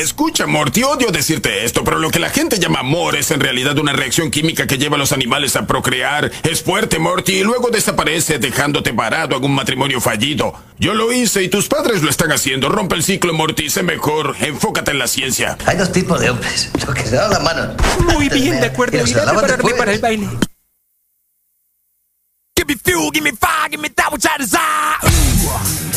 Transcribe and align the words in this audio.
Escucha, 0.00 0.46
Morty, 0.46 0.82
odio 0.82 1.10
decirte 1.10 1.62
esto, 1.62 1.84
pero 1.84 1.98
lo 1.98 2.10
que 2.10 2.18
la 2.18 2.30
gente 2.30 2.58
llama 2.58 2.80
amor 2.80 3.16
es 3.16 3.30
en 3.32 3.38
realidad 3.38 3.76
una 3.76 3.92
reacción 3.92 4.30
química 4.30 4.66
que 4.66 4.78
lleva 4.78 4.96
a 4.96 4.98
los 4.98 5.12
animales 5.12 5.56
a 5.56 5.66
procrear. 5.66 6.30
Es 6.42 6.62
fuerte, 6.62 6.98
Morty, 6.98 7.34
y 7.34 7.44
luego 7.44 7.68
desaparece 7.68 8.38
dejándote 8.38 8.94
parado 8.94 9.36
en 9.36 9.44
un 9.44 9.54
matrimonio 9.54 10.00
fallido. 10.00 10.54
Yo 10.78 10.94
lo 10.94 11.12
hice 11.12 11.42
y 11.42 11.48
tus 11.48 11.68
padres 11.68 12.02
lo 12.02 12.08
están 12.08 12.32
haciendo. 12.32 12.70
Rompe 12.70 12.94
el 12.94 13.04
ciclo, 13.04 13.34
Morty, 13.34 13.68
sé 13.68 13.82
mejor. 13.82 14.36
Enfócate 14.40 14.92
en 14.92 15.00
la 15.00 15.06
ciencia. 15.06 15.58
Hay 15.66 15.76
dos 15.76 15.92
tipos 15.92 16.18
de 16.18 16.30
hombres, 16.30 16.70
los 16.86 16.94
que 16.94 17.02
se 17.02 17.16
dan 17.16 17.30
la 17.30 17.40
mano. 17.40 17.76
Muy 18.10 18.30
bien, 18.30 18.58
de 18.58 18.68
acuerdo. 18.68 18.96
Y 19.06 19.72
para 19.74 19.92
el 19.92 20.00
baile. 20.00 20.28
Give 22.56 22.66
me 22.66 22.76
fuel, 22.76 23.10
give 23.12 23.22
me 23.22 23.32
fire, 23.32 23.68
give 23.70 23.82
me 23.82 23.90
that 23.90 24.10
which 24.10 24.24
I 24.24 24.38
desire. 24.38 25.89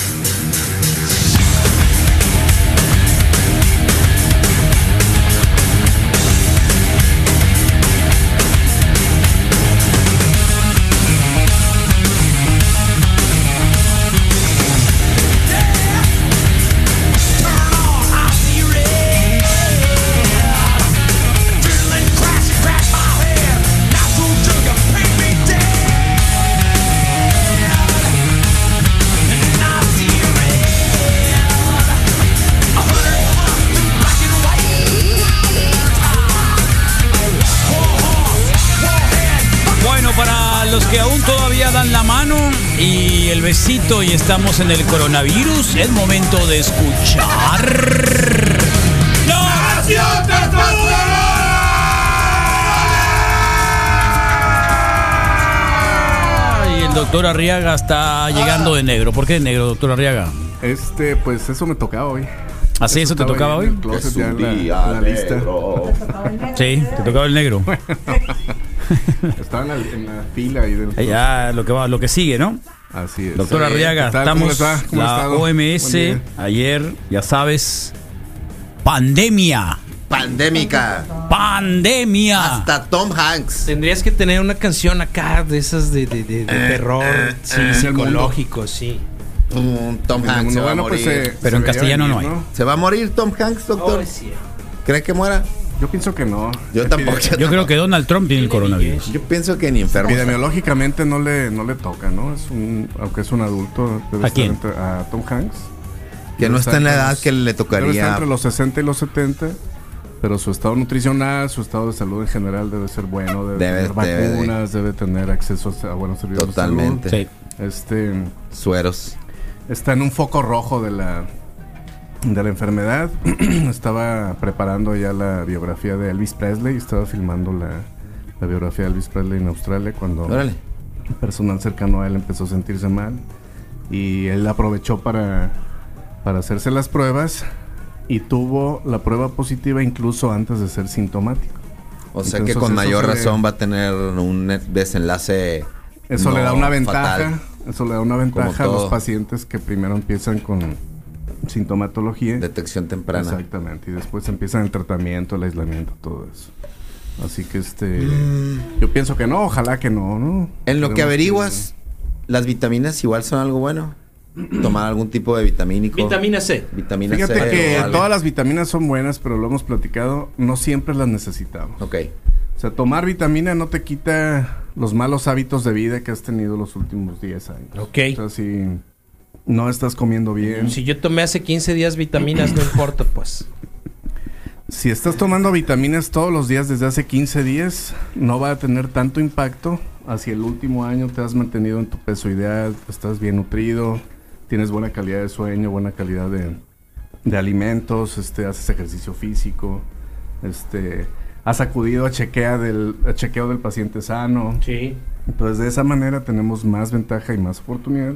Los 40.73 40.85
que 40.87 40.99
aún 40.99 41.21
todavía 41.21 41.69
dan 41.69 41.91
la 41.91 42.01
mano 42.01 42.35
y 42.79 43.27
el 43.29 43.43
besito 43.43 44.01
y 44.01 44.11
estamos 44.11 44.59
en 44.59 44.71
el 44.71 44.83
coronavirus, 44.85 45.75
es 45.75 45.91
momento 45.91 46.47
de 46.47 46.61
escuchar. 46.61 47.69
Y 56.79 56.83
el 56.83 56.93
doctor 56.93 57.25
Arriaga 57.25 57.75
está 57.75 58.29
llegando 58.31 58.75
de 58.75 58.83
negro. 58.83 59.11
¿Por 59.11 59.25
qué 59.25 59.33
de 59.33 59.39
negro, 59.41 59.65
doctor 59.67 59.91
Arriaga? 59.91 60.27
Este, 60.61 61.15
pues 61.15 61.47
eso 61.49 61.65
me 61.65 61.75
tocaba 61.75 62.05
hoy. 62.07 62.25
¿Así 62.79 63.01
eso 63.01 63.15
te 63.15 63.25
tocaba 63.25 63.57
hoy? 63.57 63.77
la- 64.39 64.51
en 64.53 64.67
la 64.69 65.01
lista. 65.01 65.35
Sí, 66.55 66.83
te 66.97 67.03
tocaba 67.03 67.25
el 67.25 67.33
negro. 67.33 67.61
Estaba 69.39 69.63
en 69.63 69.67
la, 69.69 69.75
en 69.75 70.05
la 70.05 70.23
fila 70.35 70.61
ahí 70.61 70.73
del 70.73 70.89
Eh, 70.97 71.05
Ya 71.05 71.51
lo 71.53 71.65
que 71.65 71.71
va, 71.71 71.87
lo 71.87 71.99
que 71.99 72.07
sigue, 72.07 72.37
¿no? 72.37 72.59
Así 72.91 73.27
es. 73.29 73.37
Doctor 73.37 73.63
Arriaga, 73.63 74.07
¿Qué 74.07 74.11
tal? 74.11 74.29
¿Cómo 74.29 74.51
estamos 74.51 74.83
ha 74.83 74.95
la 74.95 75.05
estado? 75.05 75.39
OMS 75.39 75.95
ayer, 76.37 76.93
ya 77.09 77.21
sabes, 77.21 77.93
pandemia, 78.83 79.79
Pandémica. 80.07 81.03
pandemia. 81.29 82.57
Hasta 82.57 82.83
Tom 82.85 83.11
Hanks. 83.17 83.65
Tendrías 83.65 84.03
que 84.03 84.11
tener 84.11 84.39
una 84.41 84.53
canción 84.55 85.01
acá 85.01 85.43
de 85.43 85.57
esas 85.57 85.91
de, 85.91 86.05
de, 86.05 86.23
de- 86.23 86.45
de 86.45 86.45
terror 86.45 87.03
sí, 87.41 87.55
eh, 87.59 87.73
psicológico, 87.73 88.67
sí. 88.67 88.99
Mm, 89.55 89.95
Tom 90.05 90.23
Hanks 90.29 90.53
se 90.53 90.59
va 90.59 90.71
a 90.71 90.73
Bueno, 90.75 90.87
pues, 90.87 91.05
eh, 91.07 91.33
Pero 91.41 91.57
se 91.57 91.61
en 91.61 91.63
castellano 91.63 92.07
no 92.07 92.19
hay. 92.19 92.27
¿Se 92.53 92.63
va 92.63 92.73
a 92.73 92.75
morir 92.75 93.09
Tom 93.15 93.31
Hanks, 93.37 93.65
doctor? 93.67 94.01
Oh, 94.03 94.05
sí. 94.05 94.31
¿Cree 94.85 95.01
que 95.01 95.13
muera? 95.13 95.43
Yo 95.83 95.89
pienso 95.89 96.15
que 96.15 96.25
no. 96.25 96.49
Yo 96.73 96.87
tampoco. 96.87 97.17
Yo 97.37 97.49
creo 97.49 97.65
que 97.65 97.75
Donald 97.75 98.07
Trump 98.07 98.29
tiene 98.29 98.43
el 98.43 98.49
coronavirus. 98.49 99.11
Yo 99.11 99.21
pienso 99.23 99.57
que 99.57 99.69
ni 99.69 99.81
enfermo. 99.81 100.09
Epidemiológicamente 100.11 101.03
no 101.03 101.19
le, 101.19 101.51
no 101.51 101.65
le 101.65 101.75
toca, 101.75 102.09
¿no? 102.09 102.33
Es 102.33 102.49
un, 102.49 102.87
aunque 103.01 103.19
es 103.19 103.33
un 103.33 103.41
adulto. 103.41 104.01
debe 104.09 104.23
¿A 104.23 104.27
estar 104.27 104.31
quién? 104.31 104.51
entre- 104.51 104.71
a 104.77 105.05
Tom 105.11 105.23
Hanks. 105.29 105.57
Que 106.37 106.47
no 106.47 106.57
está 106.57 106.77
en 106.77 106.85
la 106.85 106.93
edad 106.93 107.09
los- 107.09 107.19
que 107.21 107.33
le 107.33 107.37
Debe 107.39 107.51
estar 107.51 107.65
tocaría. 107.65 108.07
entre 108.11 108.25
los 108.27 108.39
60 108.39 108.79
y 108.79 108.83
los 108.85 108.97
70. 108.97 109.49
Pero 110.21 110.39
su 110.39 110.51
estado 110.51 110.73
nutricional, 110.77 111.49
su 111.49 111.61
estado 111.61 111.87
de 111.87 111.93
salud 111.97 112.21
en 112.21 112.29
general 112.29 112.71
debe 112.71 112.87
ser 112.87 113.03
bueno. 113.03 113.45
Debe, 113.45 113.59
Debe- 113.59 113.89
tener 113.89 113.93
vacunas, 114.37 114.71
debe 114.71 114.93
tener 114.93 115.29
acceso 115.31 115.75
a 115.83 115.93
buenos 115.95 116.19
servicios 116.21 116.47
Totalmente. 116.47 117.09
De 117.09 117.25
salud. 117.25 117.67
Este, 117.67 118.13
Sueros. 118.53 119.17
está 119.67 119.91
en 119.91 120.01
un 120.01 120.11
foco 120.11 120.41
rojo 120.41 120.81
de 120.81 120.91
la 120.91 121.25
de 122.25 122.43
la 122.43 122.49
enfermedad. 122.49 123.09
estaba 123.69 124.35
preparando 124.39 124.95
ya 124.95 125.13
la 125.13 125.43
biografía 125.43 125.97
de 125.97 126.09
Elvis 126.11 126.33
Presley, 126.33 126.77
estaba 126.77 127.05
filmando 127.05 127.51
la, 127.53 127.81
la 128.39 128.47
biografía 128.47 128.85
de 128.85 128.91
Elvis 128.91 129.09
Presley 129.09 129.39
en 129.41 129.47
Australia 129.47 129.93
cuando 129.97 130.23
Órale. 130.23 130.53
un 131.09 131.15
personal 131.15 131.59
cercano 131.61 132.01
a 132.01 132.07
él 132.07 132.15
empezó 132.15 132.45
a 132.45 132.47
sentirse 132.47 132.87
mal 132.89 133.13
y 133.91 134.27
él 134.27 134.47
aprovechó 134.47 134.99
para 135.01 135.51
para 136.23 136.39
hacerse 136.39 136.71
las 136.71 136.87
pruebas 136.87 137.43
y 138.07 138.21
tuvo 138.21 138.81
la 138.85 138.99
prueba 138.99 139.29
positiva 139.29 139.83
incluso 139.83 140.31
antes 140.31 140.59
de 140.59 140.69
ser 140.69 140.87
sintomático. 140.87 141.53
O 142.13 142.23
sea 142.23 142.37
Entonces, 142.39 142.55
que 142.55 142.59
con 142.59 142.73
mayor 142.75 143.05
le- 143.07 143.13
razón 143.15 143.43
va 143.43 143.49
a 143.49 143.57
tener 143.57 143.93
un 143.93 144.47
desenlace. 144.71 145.65
Eso 146.07 146.29
no 146.29 146.37
le 146.37 146.43
da 146.43 146.53
una 146.53 146.69
ventaja, 146.69 147.39
eso 147.67 147.83
le 147.85 147.91
da 147.91 147.99
una 148.01 148.15
ventaja 148.15 148.63
a 148.63 148.67
los 148.67 148.85
pacientes 148.85 149.45
que 149.45 149.59
primero 149.59 149.95
empiezan 149.95 150.39
con 150.39 150.75
sintomatología. 151.47 152.37
Detección 152.39 152.87
temprana. 152.87 153.29
Exactamente, 153.29 153.91
y 153.91 153.93
después 153.93 154.27
empiezan 154.29 154.63
el 154.63 154.71
tratamiento, 154.71 155.35
el 155.35 155.43
aislamiento, 155.43 155.93
todo 156.01 156.27
eso. 156.31 156.49
Así 157.23 157.43
que 157.43 157.59
este 157.59 157.85
Mm. 157.85 158.79
yo 158.81 158.91
pienso 158.91 159.15
que 159.15 159.27
no, 159.27 159.43
ojalá 159.43 159.79
que 159.79 159.89
no, 159.89 160.17
¿no? 160.19 160.49
En 160.65 160.81
lo 160.81 160.93
que 160.93 161.03
averiguas, 161.03 161.75
las 162.27 162.45
vitaminas 162.45 163.03
igual 163.03 163.23
son 163.23 163.39
algo 163.39 163.59
bueno. 163.59 163.95
Tomar 164.63 164.87
algún 164.87 165.09
tipo 165.11 165.37
de 165.37 165.43
vitamínico. 165.43 165.95
Vitamina 165.97 166.41
C. 166.41 166.65
Vitamina 166.71 167.15
Fíjate 167.15 167.39
C. 167.39 167.49
que 167.51 167.77
o 167.77 167.83
algo. 167.83 167.97
todas 167.97 168.09
las 168.09 168.23
vitaminas 168.23 168.67
son 168.67 168.87
buenas, 168.87 169.19
pero 169.19 169.37
lo 169.37 169.45
hemos 169.45 169.61
platicado, 169.61 170.29
no 170.37 170.55
siempre 170.57 170.95
las 170.95 171.07
necesitamos. 171.07 171.79
Ok. 171.83 171.95
O 172.57 172.59
sea, 172.59 172.71
tomar 172.71 173.05
vitamina 173.05 173.53
no 173.53 173.67
te 173.67 173.83
quita 173.83 174.63
los 174.75 174.95
malos 174.95 175.27
hábitos 175.27 175.63
de 175.63 175.73
vida 175.73 175.99
que 176.01 176.09
has 176.09 176.23
tenido 176.23 176.57
los 176.57 176.75
últimos 176.75 177.21
10 177.21 177.49
años. 177.51 177.77
Ok. 177.77 177.97
O 178.13 178.15
sea, 178.15 178.29
si 178.29 178.65
no 179.45 179.69
estás 179.69 179.95
comiendo 179.95 180.33
bien, 180.33 180.69
Si 180.69 180.83
yo 180.83 180.97
tomé 180.97 181.21
hace 181.21 181.41
15 181.41 181.73
días 181.73 181.95
vitaminas, 181.95 182.53
no 182.53 182.61
importa, 182.61 183.03
pues. 183.03 183.45
Si 184.69 184.89
estás 184.89 185.17
tomando 185.17 185.51
vitaminas 185.51 186.09
todos 186.09 186.31
los 186.31 186.47
días 186.47 186.69
desde 186.69 186.85
hace 186.85 187.05
15 187.05 187.43
días, 187.43 187.93
no 188.15 188.39
va 188.39 188.51
a 188.51 188.55
tener 188.57 188.87
tanto 188.87 189.19
impacto. 189.19 189.79
Hacia 190.07 190.33
el 190.33 190.41
último 190.41 190.85
año 190.85 191.07
te 191.07 191.21
has 191.21 191.35
mantenido 191.35 191.79
en 191.79 191.85
tu 191.85 191.97
peso 191.97 192.29
ideal, 192.29 192.75
estás 192.89 193.19
bien 193.19 193.37
nutrido, 193.37 193.99
tienes 194.47 194.71
buena 194.71 194.89
calidad 194.91 195.21
de 195.21 195.29
sueño, 195.29 195.69
buena 195.69 195.91
calidad 195.91 196.29
de, 196.29 196.55
de 197.23 197.37
alimentos, 197.37 198.17
este, 198.17 198.45
haces 198.45 198.69
ejercicio 198.69 199.13
físico, 199.13 199.81
este, 200.41 201.05
has 201.45 201.61
acudido 201.61 202.05
a, 202.05 202.11
chequea 202.11 202.57
del, 202.57 202.95
a 203.07 203.13
chequeo 203.13 203.47
del 203.47 203.59
paciente 203.59 204.01
sano. 204.01 204.57
Sí. 204.61 204.95
Entonces 205.27 205.57
de 205.59 205.67
esa 205.67 205.83
manera 205.83 206.25
tenemos 206.25 206.65
más 206.65 206.91
ventaja 206.91 207.33
y 207.33 207.37
más 207.37 207.59
oportunidad 207.59 208.15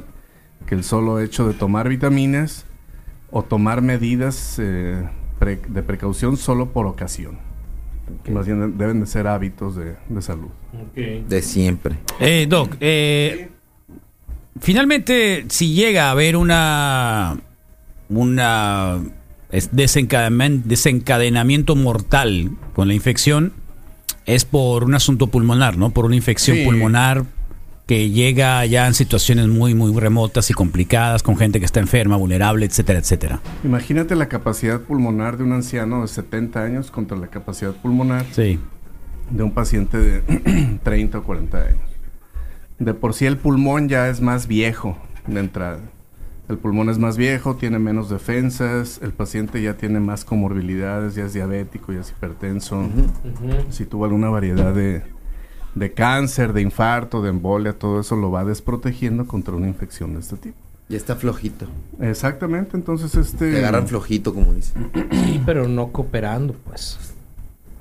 que 0.66 0.74
el 0.74 0.84
solo 0.84 1.20
hecho 1.20 1.48
de 1.48 1.54
tomar 1.54 1.88
vitaminas 1.88 2.64
o 3.30 3.42
tomar 3.42 3.82
medidas 3.82 4.56
eh, 4.58 5.02
pre- 5.38 5.60
de 5.68 5.82
precaución 5.82 6.36
solo 6.36 6.70
por 6.72 6.86
ocasión. 6.86 7.38
Más 8.30 8.46
bien 8.46 8.78
deben 8.78 9.00
de 9.00 9.06
ser 9.06 9.26
hábitos 9.26 9.76
de, 9.76 9.96
de 10.08 10.22
salud. 10.22 10.48
De 10.94 11.42
siempre. 11.42 11.96
Eh, 12.20 12.46
Doc, 12.48 12.76
eh, 12.80 13.50
finalmente, 14.60 15.44
si 15.48 15.74
llega 15.74 16.08
a 16.08 16.10
haber 16.12 16.36
una, 16.36 17.38
una 18.08 18.98
desencadenamiento 19.72 21.76
mortal 21.76 22.50
con 22.74 22.88
la 22.88 22.94
infección, 22.94 23.52
es 24.26 24.44
por 24.44 24.84
un 24.84 24.94
asunto 24.94 25.28
pulmonar, 25.28 25.76
¿no? 25.76 25.90
Por 25.90 26.04
una 26.04 26.16
infección 26.16 26.58
Sí. 26.58 26.64
pulmonar 26.64 27.24
que 27.88 28.10
llega 28.10 28.64
ya 28.66 28.86
en 28.86 28.92
situaciones 28.92 29.48
muy, 29.48 29.74
muy 29.74 29.98
remotas 29.98 30.50
y 30.50 30.52
complicadas, 30.52 31.22
con 31.22 31.38
gente 31.38 31.58
que 31.58 31.64
está 31.64 31.80
enferma, 31.80 32.16
vulnerable, 32.18 32.66
etcétera, 32.66 32.98
etcétera. 32.98 33.40
Imagínate 33.64 34.14
la 34.14 34.28
capacidad 34.28 34.78
pulmonar 34.82 35.38
de 35.38 35.44
un 35.44 35.52
anciano 35.52 36.02
de 36.02 36.08
70 36.08 36.62
años 36.62 36.90
contra 36.90 37.16
la 37.16 37.28
capacidad 37.28 37.72
pulmonar 37.72 38.26
Sí. 38.32 38.60
de 39.30 39.42
un 39.42 39.52
paciente 39.52 39.96
de 39.98 40.78
30 40.84 41.18
o 41.18 41.22
40 41.24 41.58
años. 41.58 41.80
De 42.78 42.92
por 42.92 43.14
sí 43.14 43.24
el 43.24 43.38
pulmón 43.38 43.88
ya 43.88 44.08
es 44.10 44.20
más 44.20 44.46
viejo 44.46 44.98
de 45.26 45.40
entrada. 45.40 45.80
El 46.50 46.58
pulmón 46.58 46.90
es 46.90 46.98
más 46.98 47.16
viejo, 47.16 47.56
tiene 47.56 47.78
menos 47.78 48.10
defensas, 48.10 49.00
el 49.02 49.12
paciente 49.12 49.62
ya 49.62 49.74
tiene 49.78 49.98
más 49.98 50.26
comorbilidades, 50.26 51.14
ya 51.14 51.24
es 51.24 51.32
diabético, 51.32 51.92
ya 51.94 52.00
es 52.00 52.10
hipertenso. 52.10 52.86
Si 53.70 53.86
tuvo 53.86 54.04
alguna 54.04 54.28
variedad 54.28 54.74
de, 54.74 55.02
de 55.78 55.92
cáncer, 55.92 56.52
de 56.52 56.62
infarto, 56.62 57.22
de 57.22 57.30
embolia, 57.30 57.72
todo 57.72 58.00
eso 58.00 58.16
lo 58.16 58.30
va 58.30 58.44
desprotegiendo 58.44 59.26
contra 59.26 59.54
una 59.54 59.68
infección 59.68 60.14
de 60.14 60.20
este 60.20 60.36
tipo. 60.36 60.56
Ya 60.88 60.96
está 60.96 61.16
flojito. 61.16 61.66
Exactamente, 62.00 62.76
entonces 62.76 63.14
este... 63.14 63.52
Te 63.52 63.58
agarran 63.58 63.86
flojito, 63.86 64.32
como 64.32 64.54
dicen. 64.54 64.90
Sí, 65.12 65.40
pero 65.44 65.68
no 65.68 65.88
cooperando, 65.88 66.54
pues. 66.64 66.98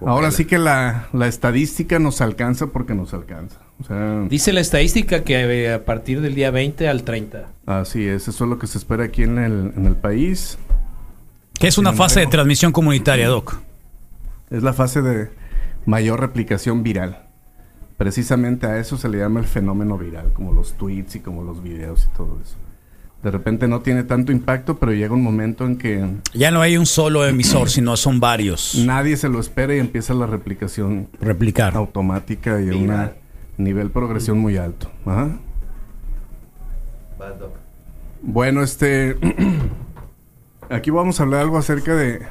Ahora 0.05 0.31
sí 0.31 0.45
que 0.45 0.57
la, 0.57 1.07
la 1.13 1.27
estadística 1.27 1.99
nos 1.99 2.21
alcanza 2.21 2.67
porque 2.67 2.93
nos 2.93 3.13
alcanza. 3.13 3.59
O 3.79 3.83
sea, 3.83 4.25
Dice 4.29 4.53
la 4.53 4.59
estadística 4.59 5.23
que 5.23 5.35
eh, 5.35 5.73
a 5.73 5.85
partir 5.85 6.21
del 6.21 6.35
día 6.35 6.51
20 6.51 6.87
al 6.87 7.03
30. 7.03 7.47
así 7.65 8.05
es, 8.05 8.27
eso 8.27 8.43
es 8.43 8.49
lo 8.49 8.59
que 8.59 8.67
se 8.67 8.77
espera 8.77 9.05
aquí 9.05 9.23
en 9.23 9.37
el, 9.37 9.73
en 9.75 9.85
el 9.85 9.95
país. 9.95 10.57
Que 11.59 11.67
es 11.67 11.77
una 11.77 11.93
fase 11.93 12.19
de 12.19 12.27
transmisión 12.27 12.71
comunitaria, 12.71 13.27
Doc. 13.27 13.59
Es 14.49 14.63
la 14.63 14.73
fase 14.73 15.01
de 15.01 15.29
mayor 15.85 16.19
replicación 16.19 16.83
viral. 16.83 17.26
Precisamente 17.97 18.67
a 18.67 18.77
eso 18.77 18.97
se 18.97 19.09
le 19.09 19.17
llama 19.17 19.39
el 19.39 19.45
fenómeno 19.47 19.97
viral, 19.97 20.31
como 20.33 20.53
los 20.53 20.73
tweets 20.73 21.15
y 21.15 21.19
como 21.19 21.43
los 21.43 21.63
videos 21.63 22.07
y 22.11 22.15
todo 22.15 22.39
eso. 22.41 22.55
De 23.23 23.31
repente 23.31 23.67
no 23.67 23.79
tiene 23.81 24.03
tanto 24.03 24.31
impacto, 24.31 24.77
pero 24.77 24.93
llega 24.93 25.13
un 25.15 25.23
momento 25.23 25.65
en 25.65 25.77
que 25.77 26.07
Ya 26.35 26.51
no 26.51 26.61
hay 26.61 26.77
un 26.77 26.85
solo 26.85 27.25
emisor, 27.25 27.69
sino 27.69 27.97
son 27.97 28.19
varios. 28.19 28.75
nadie 28.85 29.17
se 29.17 29.27
lo 29.27 29.39
espera 29.39 29.75
y 29.75 29.79
empieza 29.79 30.13
la 30.13 30.27
replicación 30.27 31.07
Replicar. 31.19 31.75
automática 31.75 32.61
y 32.61 32.69
a 32.69 32.75
un 32.75 33.09
nivel 33.57 33.89
progresión 33.89 34.37
muy 34.37 34.57
alto. 34.57 34.91
Ajá. 35.05 35.29
Bueno, 38.21 38.61
este. 38.61 39.17
Aquí 40.69 40.91
vamos 40.91 41.19
a 41.19 41.23
hablar 41.23 41.41
algo 41.41 41.57
acerca 41.57 41.95
de 41.95 42.21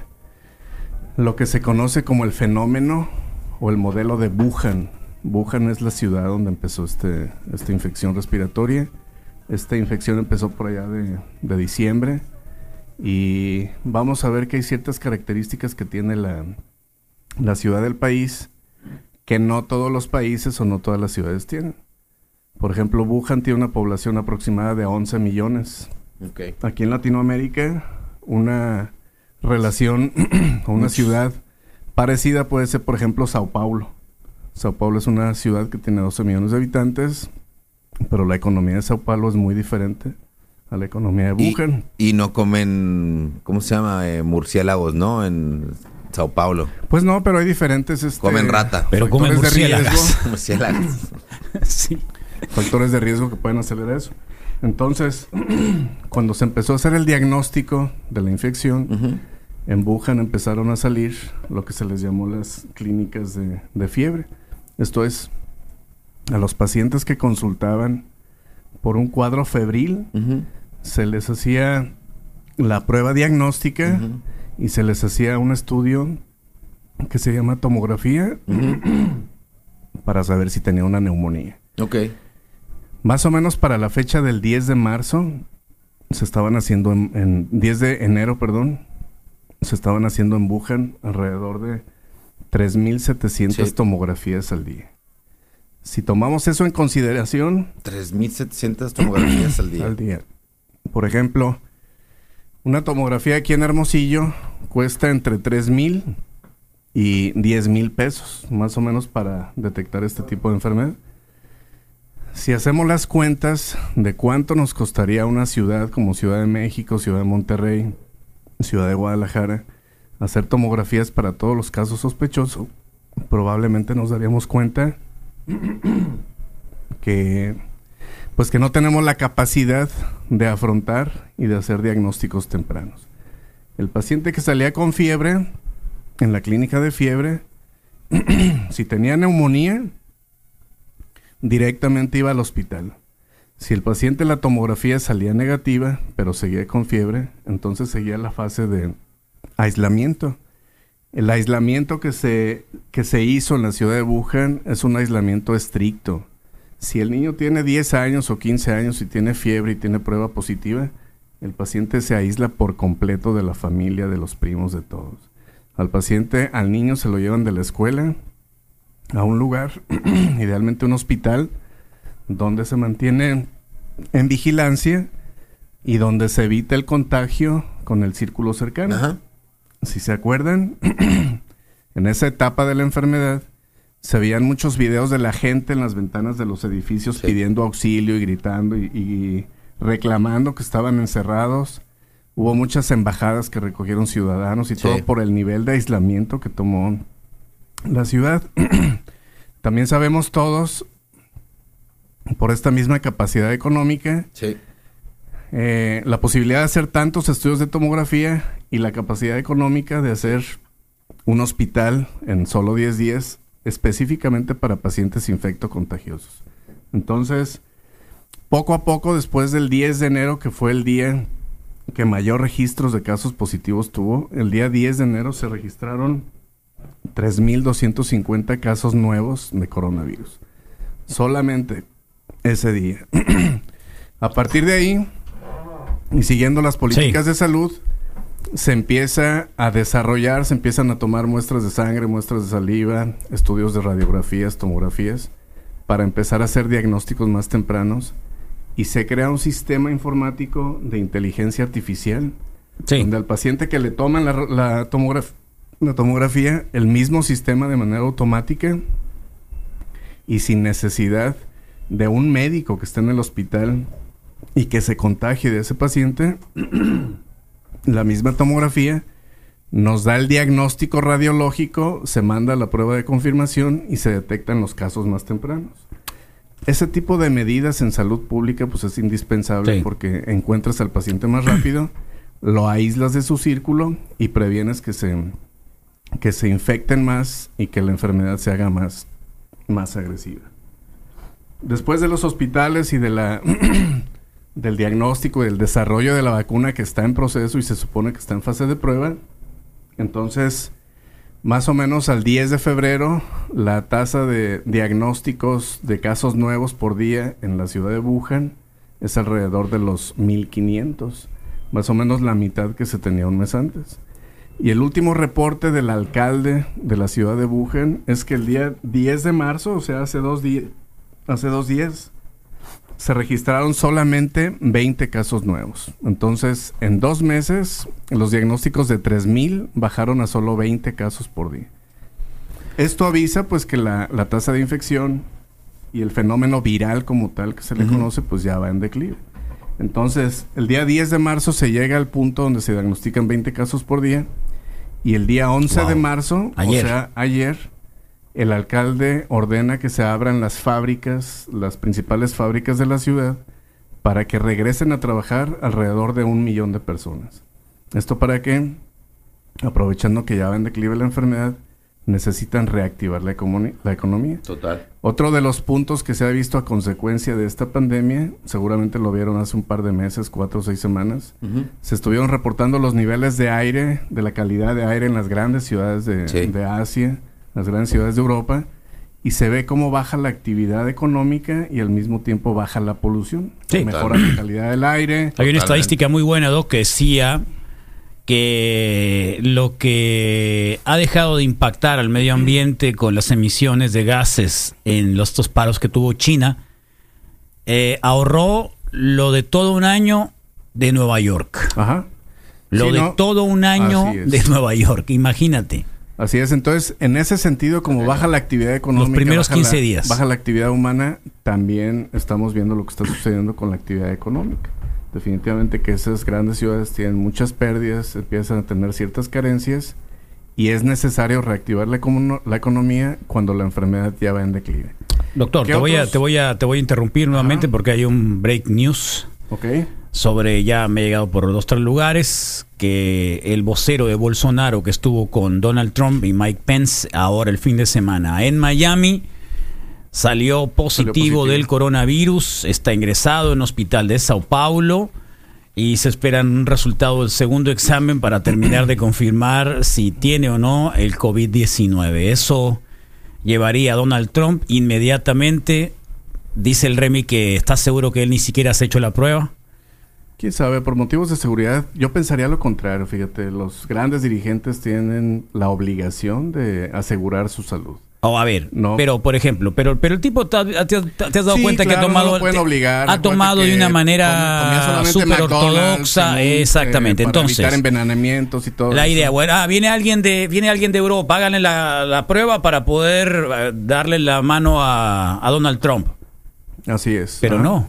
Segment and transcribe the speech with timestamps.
[1.17, 3.09] lo que se conoce como el fenómeno
[3.61, 4.91] o el modelo de Wuhan.
[5.26, 8.88] Wuhan es la ciudad donde empezó este, esta infección respiratoria.
[9.49, 12.20] Esta infección empezó por allá de, de diciembre.
[12.99, 16.44] Y vamos a ver que hay ciertas características que tiene la,
[17.38, 18.50] la ciudad del país
[19.25, 21.75] que no todos los países o no todas las ciudades tienen.
[22.58, 25.90] Por ejemplo, Wuhan tiene una población aproximada de 11 millones.
[26.62, 28.93] Aquí en Latinoamérica, una
[29.43, 30.12] relación
[30.67, 31.34] o una ciudad
[31.94, 33.96] parecida puede ser, por ejemplo, Sao Paulo.
[34.56, 37.29] Sao Paulo es una ciudad que tiene 12 millones de habitantes,
[38.08, 40.14] pero la economía de Sao Paulo es muy diferente
[40.70, 41.85] a la economía de Wuhan.
[41.99, 44.08] y no comen, ¿cómo se llama?
[44.08, 45.26] Eh, murciélagos, ¿no?
[45.26, 45.73] En
[46.11, 46.69] Sao Paulo.
[46.88, 48.03] Pues no, pero hay diferentes...
[48.03, 48.87] este, Comen rata.
[48.91, 50.17] Pero comen murciélagos.
[50.26, 51.11] Murciélagos.
[51.62, 51.99] sí.
[52.49, 54.12] factores de riesgo que pueden acelerar eso.
[54.62, 55.29] Entonces,
[56.09, 59.20] cuando se empezó a hacer el diagnóstico de la infección,
[59.67, 61.14] en Wuhan empezaron a salir
[61.50, 64.25] lo que se les llamó las clínicas de, de fiebre.
[64.78, 65.31] Esto es,
[66.32, 68.05] a los pacientes que consultaban
[68.81, 70.06] por un cuadro febril,
[70.82, 71.94] se les hacía
[72.56, 74.00] la prueba diagnóstica
[74.58, 76.19] y se les hacía un estudio
[77.11, 78.38] que se llama tomografía
[80.05, 81.58] para saber si tenía una neumonía.
[81.81, 81.96] Ok.
[83.02, 85.32] Más o menos para la fecha del 10 de marzo,
[86.11, 88.87] se estaban haciendo en, en 10 de enero, perdón,
[89.61, 91.82] se estaban haciendo en Wuhan alrededor de
[92.56, 93.73] 3.700 Sí.
[93.75, 94.91] tomografías al día.
[95.82, 99.85] Si tomamos eso en consideración, 3.700 tomografías al día.
[99.87, 100.20] al día,
[100.91, 101.61] por ejemplo,
[102.64, 104.32] una tomografía aquí en Hermosillo
[104.70, 106.17] cuesta entre 3.000
[106.94, 110.94] y 10.000 pesos, más o menos para detectar este tipo de enfermedad.
[112.32, 117.19] Si hacemos las cuentas de cuánto nos costaría una ciudad como Ciudad de México, Ciudad
[117.19, 117.94] de Monterrey,
[118.61, 119.64] Ciudad de Guadalajara,
[120.21, 122.69] hacer tomografías para todos los casos sospechosos,
[123.29, 124.97] probablemente nos daríamos cuenta
[127.01, 127.57] que
[128.37, 129.89] pues que no tenemos la capacidad
[130.29, 133.09] de afrontar y de hacer diagnósticos tempranos.
[133.79, 135.47] El paciente que salía con fiebre
[136.21, 137.41] en la clínica de fiebre,
[138.71, 139.85] si tenía neumonía,
[141.41, 142.95] directamente iba al hospital.
[143.57, 148.31] Si el paciente en la tomografía salía negativa, pero seguía con fiebre, entonces seguía la
[148.31, 148.93] fase de
[149.57, 150.37] aislamiento.
[151.13, 155.55] El aislamiento que se, que se hizo en la ciudad de Wuhan es un aislamiento
[155.55, 156.27] estricto.
[156.79, 160.29] Si el niño tiene 10 años o 15 años y tiene fiebre y tiene prueba
[160.29, 160.91] positiva,
[161.41, 165.31] el paciente se aísla por completo de la familia, de los primos, de todos.
[165.77, 168.15] Al paciente, al niño se lo llevan de la escuela
[169.12, 169.83] a un lugar,
[170.38, 171.50] idealmente un hospital,
[172.29, 173.47] donde se mantiene
[174.12, 175.09] en vigilancia
[175.85, 178.97] y donde se evita el contagio con el círculo cercano.
[178.97, 179.19] Ajá.
[179.87, 180.76] Si se acuerdan,
[181.95, 183.43] en esa etapa de la enfermedad
[184.00, 187.26] se veían muchos videos de la gente en las ventanas de los edificios Sí.
[187.26, 189.47] pidiendo auxilio y gritando y, y
[189.81, 191.83] reclamando que estaban encerrados.
[192.35, 194.83] Hubo muchas embajadas que recogieron ciudadanos y Sí.
[194.83, 197.00] todo por el nivel de aislamiento que tomó
[197.85, 198.43] la ciudad.
[199.62, 200.87] También sabemos todos,
[202.38, 204.57] por esta misma capacidad económica, Sí.
[205.53, 210.45] Eh, la posibilidad de hacer tantos estudios de tomografía y la capacidad económica de hacer
[211.25, 216.43] un hospital en solo 10 días específicamente para pacientes infectocontagiosos.
[216.93, 217.61] Entonces,
[218.49, 221.26] poco a poco, después del 10 de enero, que fue el día
[221.95, 226.25] que mayor registros de casos positivos tuvo, el día 10 de enero se registraron
[227.15, 230.41] 3.250 casos nuevos de coronavirus.
[231.07, 231.85] Solamente
[232.43, 233.07] ese día.
[234.21, 235.09] a partir de ahí,
[236.13, 237.73] y siguiendo las políticas de salud,
[238.55, 243.75] se empieza a desarrollar, se empiezan a tomar muestras de sangre, muestras de saliva, estudios
[243.75, 245.31] de radiografías, tomografías,
[245.87, 248.15] para empezar a hacer diagnósticos más tempranos
[248.77, 252.33] y se crea un sistema informático de inteligencia artificial
[252.85, 252.99] Sí.
[252.99, 255.33] donde al paciente que le toman la, la tomograf-
[255.81, 258.79] la tomografía, el mismo sistema de manera automática
[260.27, 261.37] y sin necesidad
[261.89, 263.87] de un médico que esté en el hospital
[264.55, 266.38] y que se contagie de ese paciente,
[267.85, 269.05] la misma tomografía
[269.71, 274.75] nos da el diagnóstico radiológico, se manda la prueba de confirmación y se detectan los
[274.75, 275.73] casos más tempranos.
[276.66, 279.81] Ese tipo de medidas en salud pública pues es indispensable Sí.
[279.83, 281.90] porque encuentras al paciente más rápido,
[282.40, 285.16] lo aíslas de su círculo y previenes que se
[286.21, 289.07] que se infecten más y que la enfermedad se haga más
[289.69, 290.43] más agresiva.
[291.62, 293.40] Después de los hospitales y de la
[294.57, 298.13] del diagnóstico y del desarrollo de la vacuna que está en proceso y se supone
[298.13, 299.15] que está en fase de prueba,
[299.99, 300.73] entonces
[301.47, 303.23] más o menos al 10 de febrero,
[303.55, 308.55] la tasa de diagnósticos de casos nuevos por día en la ciudad de Wuhan
[309.01, 311.29] es alrededor de los 1500,
[311.71, 314.01] más o menos la mitad que se tenía un mes antes.
[314.59, 318.75] Y el último reporte del alcalde de la ciudad de Wuhan es que el día
[318.83, 320.43] 10 de marzo, o sea, hace dos,
[321.29, 322.11] hace dos días,
[322.97, 325.93] se registraron solamente 20 casos nuevos.
[326.05, 331.69] Entonces, en dos meses, los diagnósticos de 3.000 bajaron a solo 20 casos por día.
[332.76, 335.23] Esto avisa pues que la, la tasa de infección
[335.93, 339.17] y el fenómeno viral como tal que se le conoce pues ya va en declive.
[339.79, 343.85] Entonces, el día 10 de marzo se llega al punto donde se diagnostican 20 casos
[343.85, 344.26] por día
[345.05, 346.85] y el día 11 de marzo, Ayer.
[346.85, 347.71] o sea, ayer,
[348.37, 353.37] el alcalde ordena que se abran las fábricas, las principales fábricas de la ciudad,
[354.02, 357.43] para que regresen a trabajar alrededor de un millón de personas.
[357.95, 358.75] Esto para que,
[359.62, 361.55] aprovechando que ya va en declive la enfermedad,
[362.05, 363.35] necesitan reactivar la,
[363.83, 364.38] la economía.
[364.45, 364.87] Total.
[365.00, 369.11] Otro de los puntos que se ha visto a consecuencia de esta pandemia, seguramente lo
[369.11, 371.35] vieron hace un par de meses, cuatro o seis semanas,
[371.81, 375.64] se estuvieron reportando los niveles de aire, de la calidad de aire en las grandes
[375.64, 376.47] ciudades de, Sí.
[376.47, 377.19] de Asia,
[377.57, 378.65] las grandes ciudades de Europa,
[379.25, 383.53] y se ve cómo baja la actividad económica y al mismo tiempo baja la polución.
[383.67, 383.85] Sí.
[383.85, 385.33] Mejora la calidad del aire.
[385.37, 387.43] Hay una estadística muy buena, Doc, que decía
[388.25, 394.77] que lo que ha dejado de impactar al medio ambiente con las emisiones de gases
[394.85, 396.59] en los dos paros que tuvo China,
[397.65, 400.31] eh, ahorró lo de todo un año
[400.75, 401.73] de Nueva York.
[401.77, 402.07] Ajá.
[402.71, 403.13] Lo de ¿no?
[403.15, 405.85] todo un año de Nueva York, imagínate.
[406.18, 409.82] Así es, entonces, en ese sentido, como baja la actividad económica, primeros baja 15 la-
[409.82, 410.08] días.
[410.08, 414.70] baja la actividad humana, también estamos viendo lo que está sucediendo con la actividad económica.
[415.12, 419.94] Definitivamente que esas grandes ciudades tienen muchas pérdidas, empiezan a tener ciertas carencias
[420.56, 422.00] y es necesario reactivar la,
[422.46, 424.94] la economía cuando la enfermedad ya va en declive.
[425.35, 427.73] Doctor, ¿Qué te voy, a, te, voy a, te voy a interrumpir nuevamente Ajá.
[427.73, 429.28] porque hay un break news.
[429.50, 429.64] ¿Ok?
[430.16, 434.88] Sobre, ya me he llegado por dos, tres lugares, que el vocero de Bolsonaro que
[434.88, 439.25] estuvo con Donald Trump y Mike Pence ahora el fin de semana en Miami,
[440.12, 441.46] salió positivo, positivo.
[441.46, 445.11] del coronavirus, está ingresado en hospital de Sao Paulo
[445.75, 450.56] y se espera un resultado del segundo examen para terminar de confirmar si tiene o
[450.56, 452.30] no el COVID-19.
[452.30, 452.80] Eso
[453.44, 455.92] llevaría a Donald Trump inmediatamente.
[456.54, 459.52] Dice el Remy que está seguro que él ni siquiera se ha hecho la prueba.
[460.38, 465.47] Quién sabe, por motivos de seguridad, yo pensaría lo contrario, fíjate, los grandes dirigentes tienen
[465.55, 467.97] la obligación de asegurar su salud.
[468.21, 468.97] O a ver, No.
[468.97, 471.87] pero por ejemplo, pero pero el tipo te, ha- te- te has dado Sí, cuenta
[471.87, 473.09] que ha tomado no obligar.
[473.09, 477.23] ha tomado de una manera súper ortodoxa, eh, exactamente.
[477.23, 478.93] para Entonces, evitar envenenamientos y todo.
[478.93, 479.14] la eso.
[479.14, 482.85] idea, bueno, ah, viene alguien de viene alguien de Europa, háganle la, la prueba para
[482.85, 486.09] poder eh, darle la mano a, a Donald Trump,
[486.87, 487.38] Así es.
[487.40, 487.62] pero Ajá.
[487.64, 487.88] no.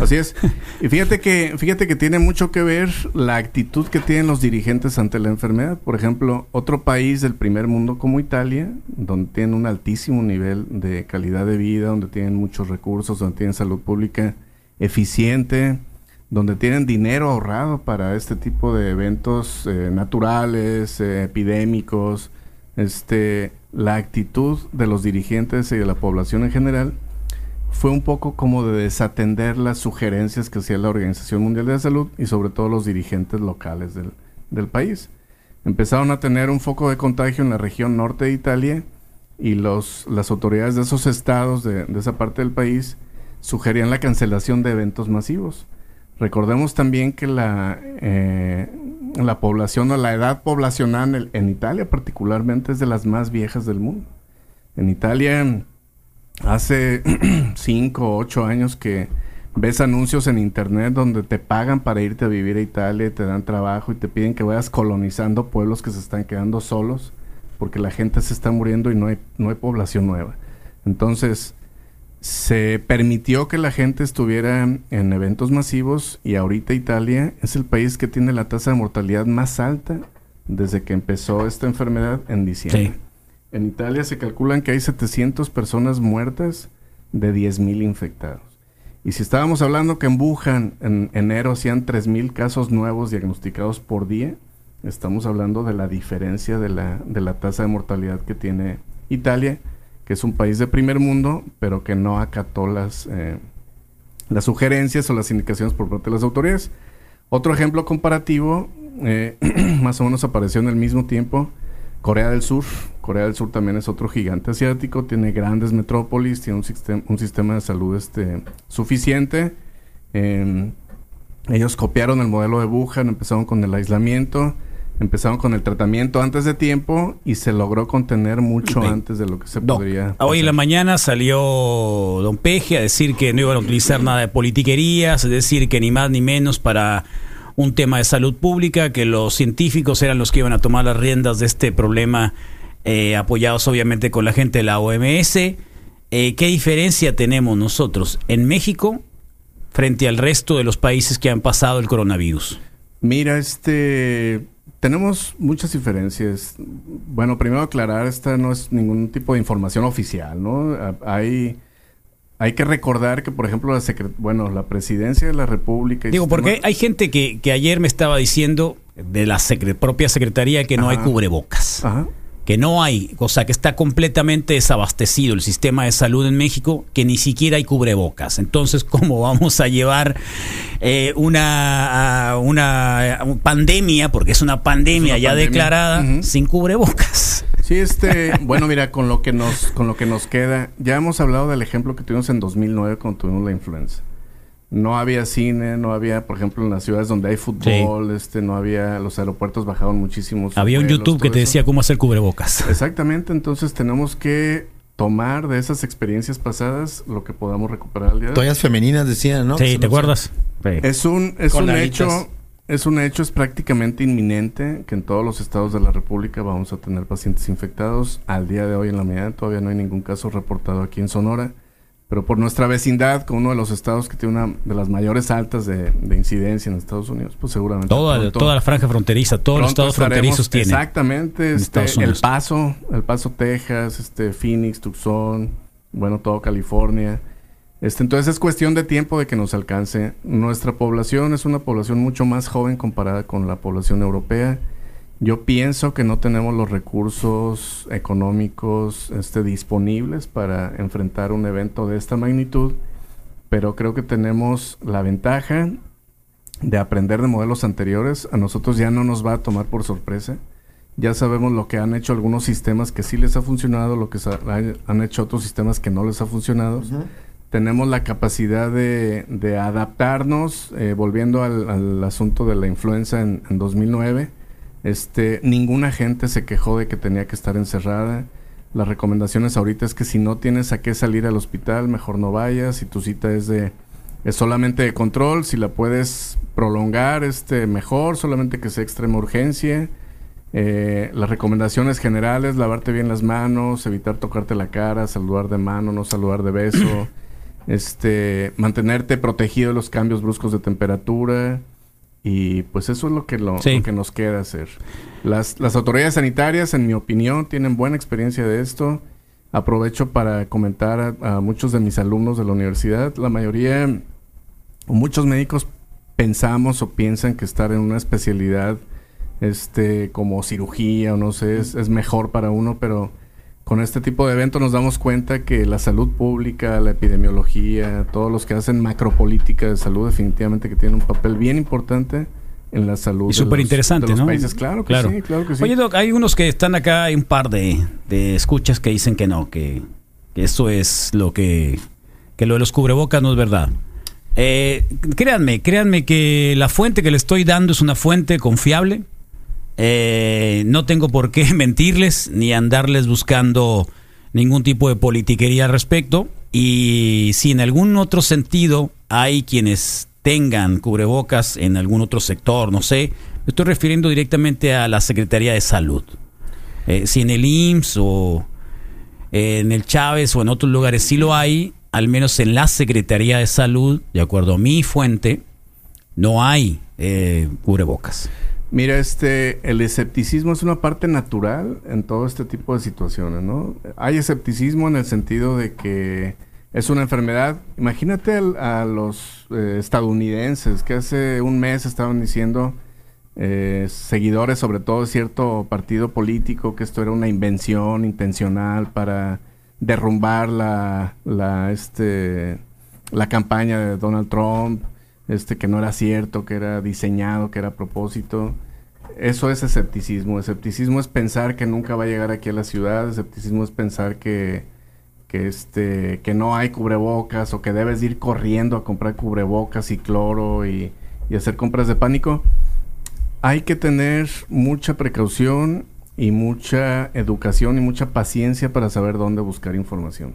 [0.00, 0.34] Así es.
[0.80, 4.98] Y fíjate que, fíjate que tiene mucho que ver la actitud que tienen los dirigentes
[4.98, 5.78] ante la enfermedad.
[5.78, 11.06] Por ejemplo, otro país del primer mundo como Italia, donde tienen un altísimo nivel de
[11.06, 14.34] calidad de vida, donde tienen muchos recursos, donde tienen salud pública
[14.78, 15.78] eficiente,
[16.30, 22.30] donde tienen dinero ahorrado para este tipo de eventos eh, naturales, eh, epidémicos,
[22.76, 26.92] este, la actitud de los dirigentes y de la población en general
[27.76, 31.78] fue un poco como de desatender las sugerencias que hacía la Organización Mundial de la
[31.78, 35.10] Salud y sobre todo los dirigentes locales del, país.
[35.66, 38.82] Empezaron a tener un foco de contagio en la región norte de Italia
[39.38, 42.96] y los, las autoridades de esos estados, de, esa parte del país,
[43.40, 45.66] sugerían la cancelación de eventos masivos.
[46.18, 48.70] Recordemos también que la, eh,
[49.16, 53.80] la población o la edad poblacional en Italia particularmente es de las más viejas del
[53.80, 54.08] mundo.
[54.76, 55.66] En Italia
[56.42, 57.02] hace
[57.54, 59.08] cinco o ocho años que
[59.54, 63.44] ves anuncios en internet donde te pagan para irte a vivir a Italia, te dan
[63.44, 67.12] trabajo y te piden que vayas colonizando pueblos que se están quedando solos
[67.58, 70.36] porque la gente se está muriendo y no hay, no hay población nueva.
[70.84, 71.54] Entonces,
[72.20, 77.98] se permitió que la gente estuviera en eventos masivos y ahorita Italia es el país
[77.98, 80.00] que tiene la tasa de mortalidad más alta
[80.46, 82.94] desde que empezó esta enfermedad en diciembre.
[82.94, 83.05] Sí.
[83.52, 86.68] En Italia se calculan que hay 700 personas muertas
[87.12, 88.42] de 10.000 infectados.
[89.04, 94.08] Y si estábamos hablando que en Wuhan en enero hacían 3.000 casos nuevos diagnosticados por
[94.08, 94.34] día,
[94.82, 99.58] estamos hablando de la diferencia de la, de la tasa de mortalidad que tiene Italia,
[100.04, 103.38] que es un país de primer mundo, pero que no acató las, eh,
[104.28, 106.70] las sugerencias o las indicaciones por parte de las autoridades.
[107.28, 108.68] Otro ejemplo comparativo,
[109.02, 109.36] eh,
[109.82, 111.50] más o menos apareció en el mismo tiempo,
[112.06, 112.62] Corea del Sur.
[113.00, 117.18] Corea del Sur también es otro gigante asiático, tiene grandes metrópolis, tiene un, sistema, un
[117.18, 119.56] sistema de salud este, suficiente.
[120.14, 120.70] Eh,
[121.48, 124.54] ellos copiaron el modelo de Wuhan, empezaron con el aislamiento,
[125.00, 129.40] empezaron con el tratamiento antes de tiempo y se logró contener mucho antes de lo
[129.40, 129.74] que se No.
[129.74, 130.14] podría.
[130.20, 131.40] Hoy en la mañana salió
[132.22, 135.80] Don Peje a decir que no iban a utilizar nada de politiquerías, es decir, que
[135.80, 137.02] ni más ni menos para
[137.56, 140.96] un tema de salud pública, que los científicos eran los que iban a tomar las
[140.96, 142.34] riendas de este problema,
[142.84, 145.36] eh, apoyados obviamente con la gente de la OMS.
[145.36, 149.02] Eh, ¿Qué diferencia tenemos nosotros en México
[149.72, 152.60] frente al resto de los países que han pasado el coronavirus?
[153.00, 154.46] Mira, este.
[154.80, 156.54] Tenemos muchas diferencias.
[156.58, 160.76] Bueno, primero aclarar, esta no es ningún tipo de información oficial, ¿no?
[161.04, 161.56] Hay,
[162.38, 163.80] hay que recordar que, por ejemplo, la
[164.18, 166.08] bueno, la presidencia de la República.
[166.08, 170.08] y Digo, porque hay gente que, que ayer me estaba diciendo de la secre- propia
[170.08, 171.84] secretaría que no hay cubrebocas.
[171.84, 172.06] Ajá.
[172.44, 176.84] que no hay, o sea, que está completamente desabastecido el sistema de salud en México,
[176.92, 178.38] que ni siquiera hay cubrebocas.
[178.38, 180.14] Entonces, ¿cómo vamos a llevar
[180.80, 185.50] eh, una, una, a pandemia, porque es una pandemia Es una ya pandemia.
[185.50, 187.44] declarada, sin cubrebocas?
[187.66, 191.20] Sí, este, bueno, mira, con lo que nos, con lo que nos queda, ya hemos
[191.20, 194.04] hablado del ejemplo que tuvimos en 2009 cuando tuvimos la influenza.
[194.70, 198.54] No había cine, no había, por ejemplo, en las ciudades donde hay fútbol, este, no
[198.54, 200.48] había, los aeropuertos bajaron muchísimo.
[200.54, 201.48] Había un YouTube que te eso.
[201.48, 202.68] decía cómo hacer cubrebocas.
[202.70, 208.26] Exactamente, entonces tenemos que tomar de esas experiencias pasadas lo que podamos recuperar al día
[208.26, 208.34] de hoy.
[208.36, 209.58] Toallas femeninas decían, ¿no?
[209.58, 210.30] Sí, ¿te acuerdas?
[210.62, 210.70] Sí.
[210.84, 212.28] Es un, es Con un hecho,
[212.68, 216.72] es un hecho, es prácticamente inminente que en todos los estados de la República vamos
[216.72, 218.20] a tener pacientes infectados.
[218.26, 221.08] Al día de hoy en la mañana todavía no hay ningún caso reportado aquí en
[221.08, 221.52] Sonora,
[222.08, 225.30] pero por nuestra vecindad con uno de los estados que tiene una de las mayores
[225.30, 229.38] altas de, de incidencia en Estados Unidos, pues seguramente Toda, pronto- toda la franja fronteriza,
[229.38, 230.70] todos los estados fronterizos tienen.
[230.70, 232.20] Exactamente, en este, Estados El.
[232.20, 235.50] Paso, El Paso, Texas, este, Phoenix, Tucson,
[235.92, 237.20] bueno, todo California.
[237.86, 240.12] Este, entonces es cuestión de tiempo de que nos alcance.
[240.24, 244.58] Nuestra población es una población mucho más joven comparada con la población europea.
[245.20, 251.96] Yo pienso que no tenemos los recursos económicos este, disponibles para enfrentar un evento de
[251.96, 252.72] esta magnitud,
[253.50, 255.70] pero creo que tenemos la ventaja
[256.62, 258.28] de aprender de modelos anteriores.
[258.32, 260.38] A nosotros ya no nos va a tomar por sorpresa.
[260.96, 264.18] Ya sabemos lo que han hecho algunos sistemas que sí les ha funcionado, lo que
[264.88, 266.82] han hecho otros sistemas que no les ha funcionado.
[267.50, 273.58] Tenemos la capacidad de, de adaptarnos, eh, volviendo al, asunto de la influenza en, en
[273.58, 274.30] 2009.
[274.84, 278.24] Este, ninguna gente se quejó de que tenía que estar encerrada.
[278.74, 282.32] Las recomendaciones ahorita es que si no tienes a qué salir al hospital, mejor no
[282.32, 282.76] vayas.
[282.76, 283.72] Si tu cita es de
[284.26, 289.88] es solamente de control, si la puedes prolongar, este mejor, solamente que sea extrema urgencia.
[290.52, 295.92] Eh, las recomendaciones generales, lavarte bien las manos, evitar tocarte la cara, saludar de mano,
[295.92, 297.06] no saludar de beso,
[297.66, 301.60] este, mantenerte protegido de los cambios bruscos de temperatura
[302.22, 303.76] y pues eso es lo que, lo, Sí.
[303.78, 304.68] lo que nos queda hacer.
[305.24, 309.00] Las, las autoridades sanitarias, en mi opinión, tienen buena experiencia de esto.
[309.52, 313.14] Aprovecho para comentar a, a muchos de mis alumnos de la universidad.
[313.16, 314.00] La mayoría,
[314.88, 315.66] o muchos médicos
[316.16, 318.78] pensamos o piensan que estar en una especialidad
[319.42, 323.10] este como cirugía o no sé es, es mejor para uno pero
[323.66, 328.30] con este tipo de eventos nos damos cuenta que la salud pública la epidemiología todos
[328.30, 332.28] los que hacen macropolítica de salud definitivamente que tienen un papel bien importante
[332.70, 334.24] en la salud Y súper interesante, ¿no?
[334.24, 337.16] países claro que sí claro que sí Oye, Doc, hay unos que están acá, hay
[337.16, 339.82] un par de, de escuchas que dicen que no, que,
[340.32, 341.80] que eso es lo que,
[342.36, 343.70] que lo de los cubrebocas no es verdad.
[344.36, 349.02] Eh, créanme, créanme que la fuente que le estoy dando es una fuente confiable.
[349.76, 353.88] Eh, no tengo por qué mentirles ni andarles buscando
[354.32, 356.28] ningún tipo de politiquería al respecto.
[356.52, 362.82] Y si en algún otro sentido hay quienes tengan cubrebocas en algún otro sector, no
[362.82, 363.12] sé.
[363.46, 366.02] Me estoy refiriendo directamente a la Secretaría de Salud.
[366.86, 368.46] Eh, si en el IMSS o
[369.32, 373.38] en el Chávez o en otros lugares sí lo hay, al menos en la Secretaría
[373.38, 375.42] de Salud, de acuerdo a mi fuente,
[376.14, 378.28] no hay eh, cubrebocas.
[378.70, 383.76] Mira, este, el escepticismo es una parte natural en todo este tipo de situaciones, ¿no?
[383.96, 386.36] Hay escepticismo en el sentido de que
[386.72, 387.60] es una enfermedad.
[387.78, 392.74] Imagínate a, los eh, estadounidenses que hace un mes estaban diciendo,
[393.36, 399.40] eh, seguidores sobre todo de cierto partido político, que esto era una invención intencional para
[399.80, 402.58] derrumbar la, la, este,
[403.12, 404.82] la campaña de Donald Trump,
[405.28, 408.54] este, que no era cierto, que era diseñado, que era a propósito.
[409.16, 410.38] Eso es escepticismo.
[410.38, 413.08] Escepticismo es pensar que nunca va a llegar aquí a la ciudad.
[413.08, 414.64] Escepticismo es pensar que,
[415.28, 419.98] que, este, que no hay cubrebocas o que debes ir corriendo a comprar cubrebocas y
[419.98, 420.92] cloro y,
[421.28, 422.42] y hacer compras de pánico.
[423.42, 425.86] Hay que tener mucha precaución
[426.16, 430.34] y mucha educación y mucha paciencia para saber dónde buscar información.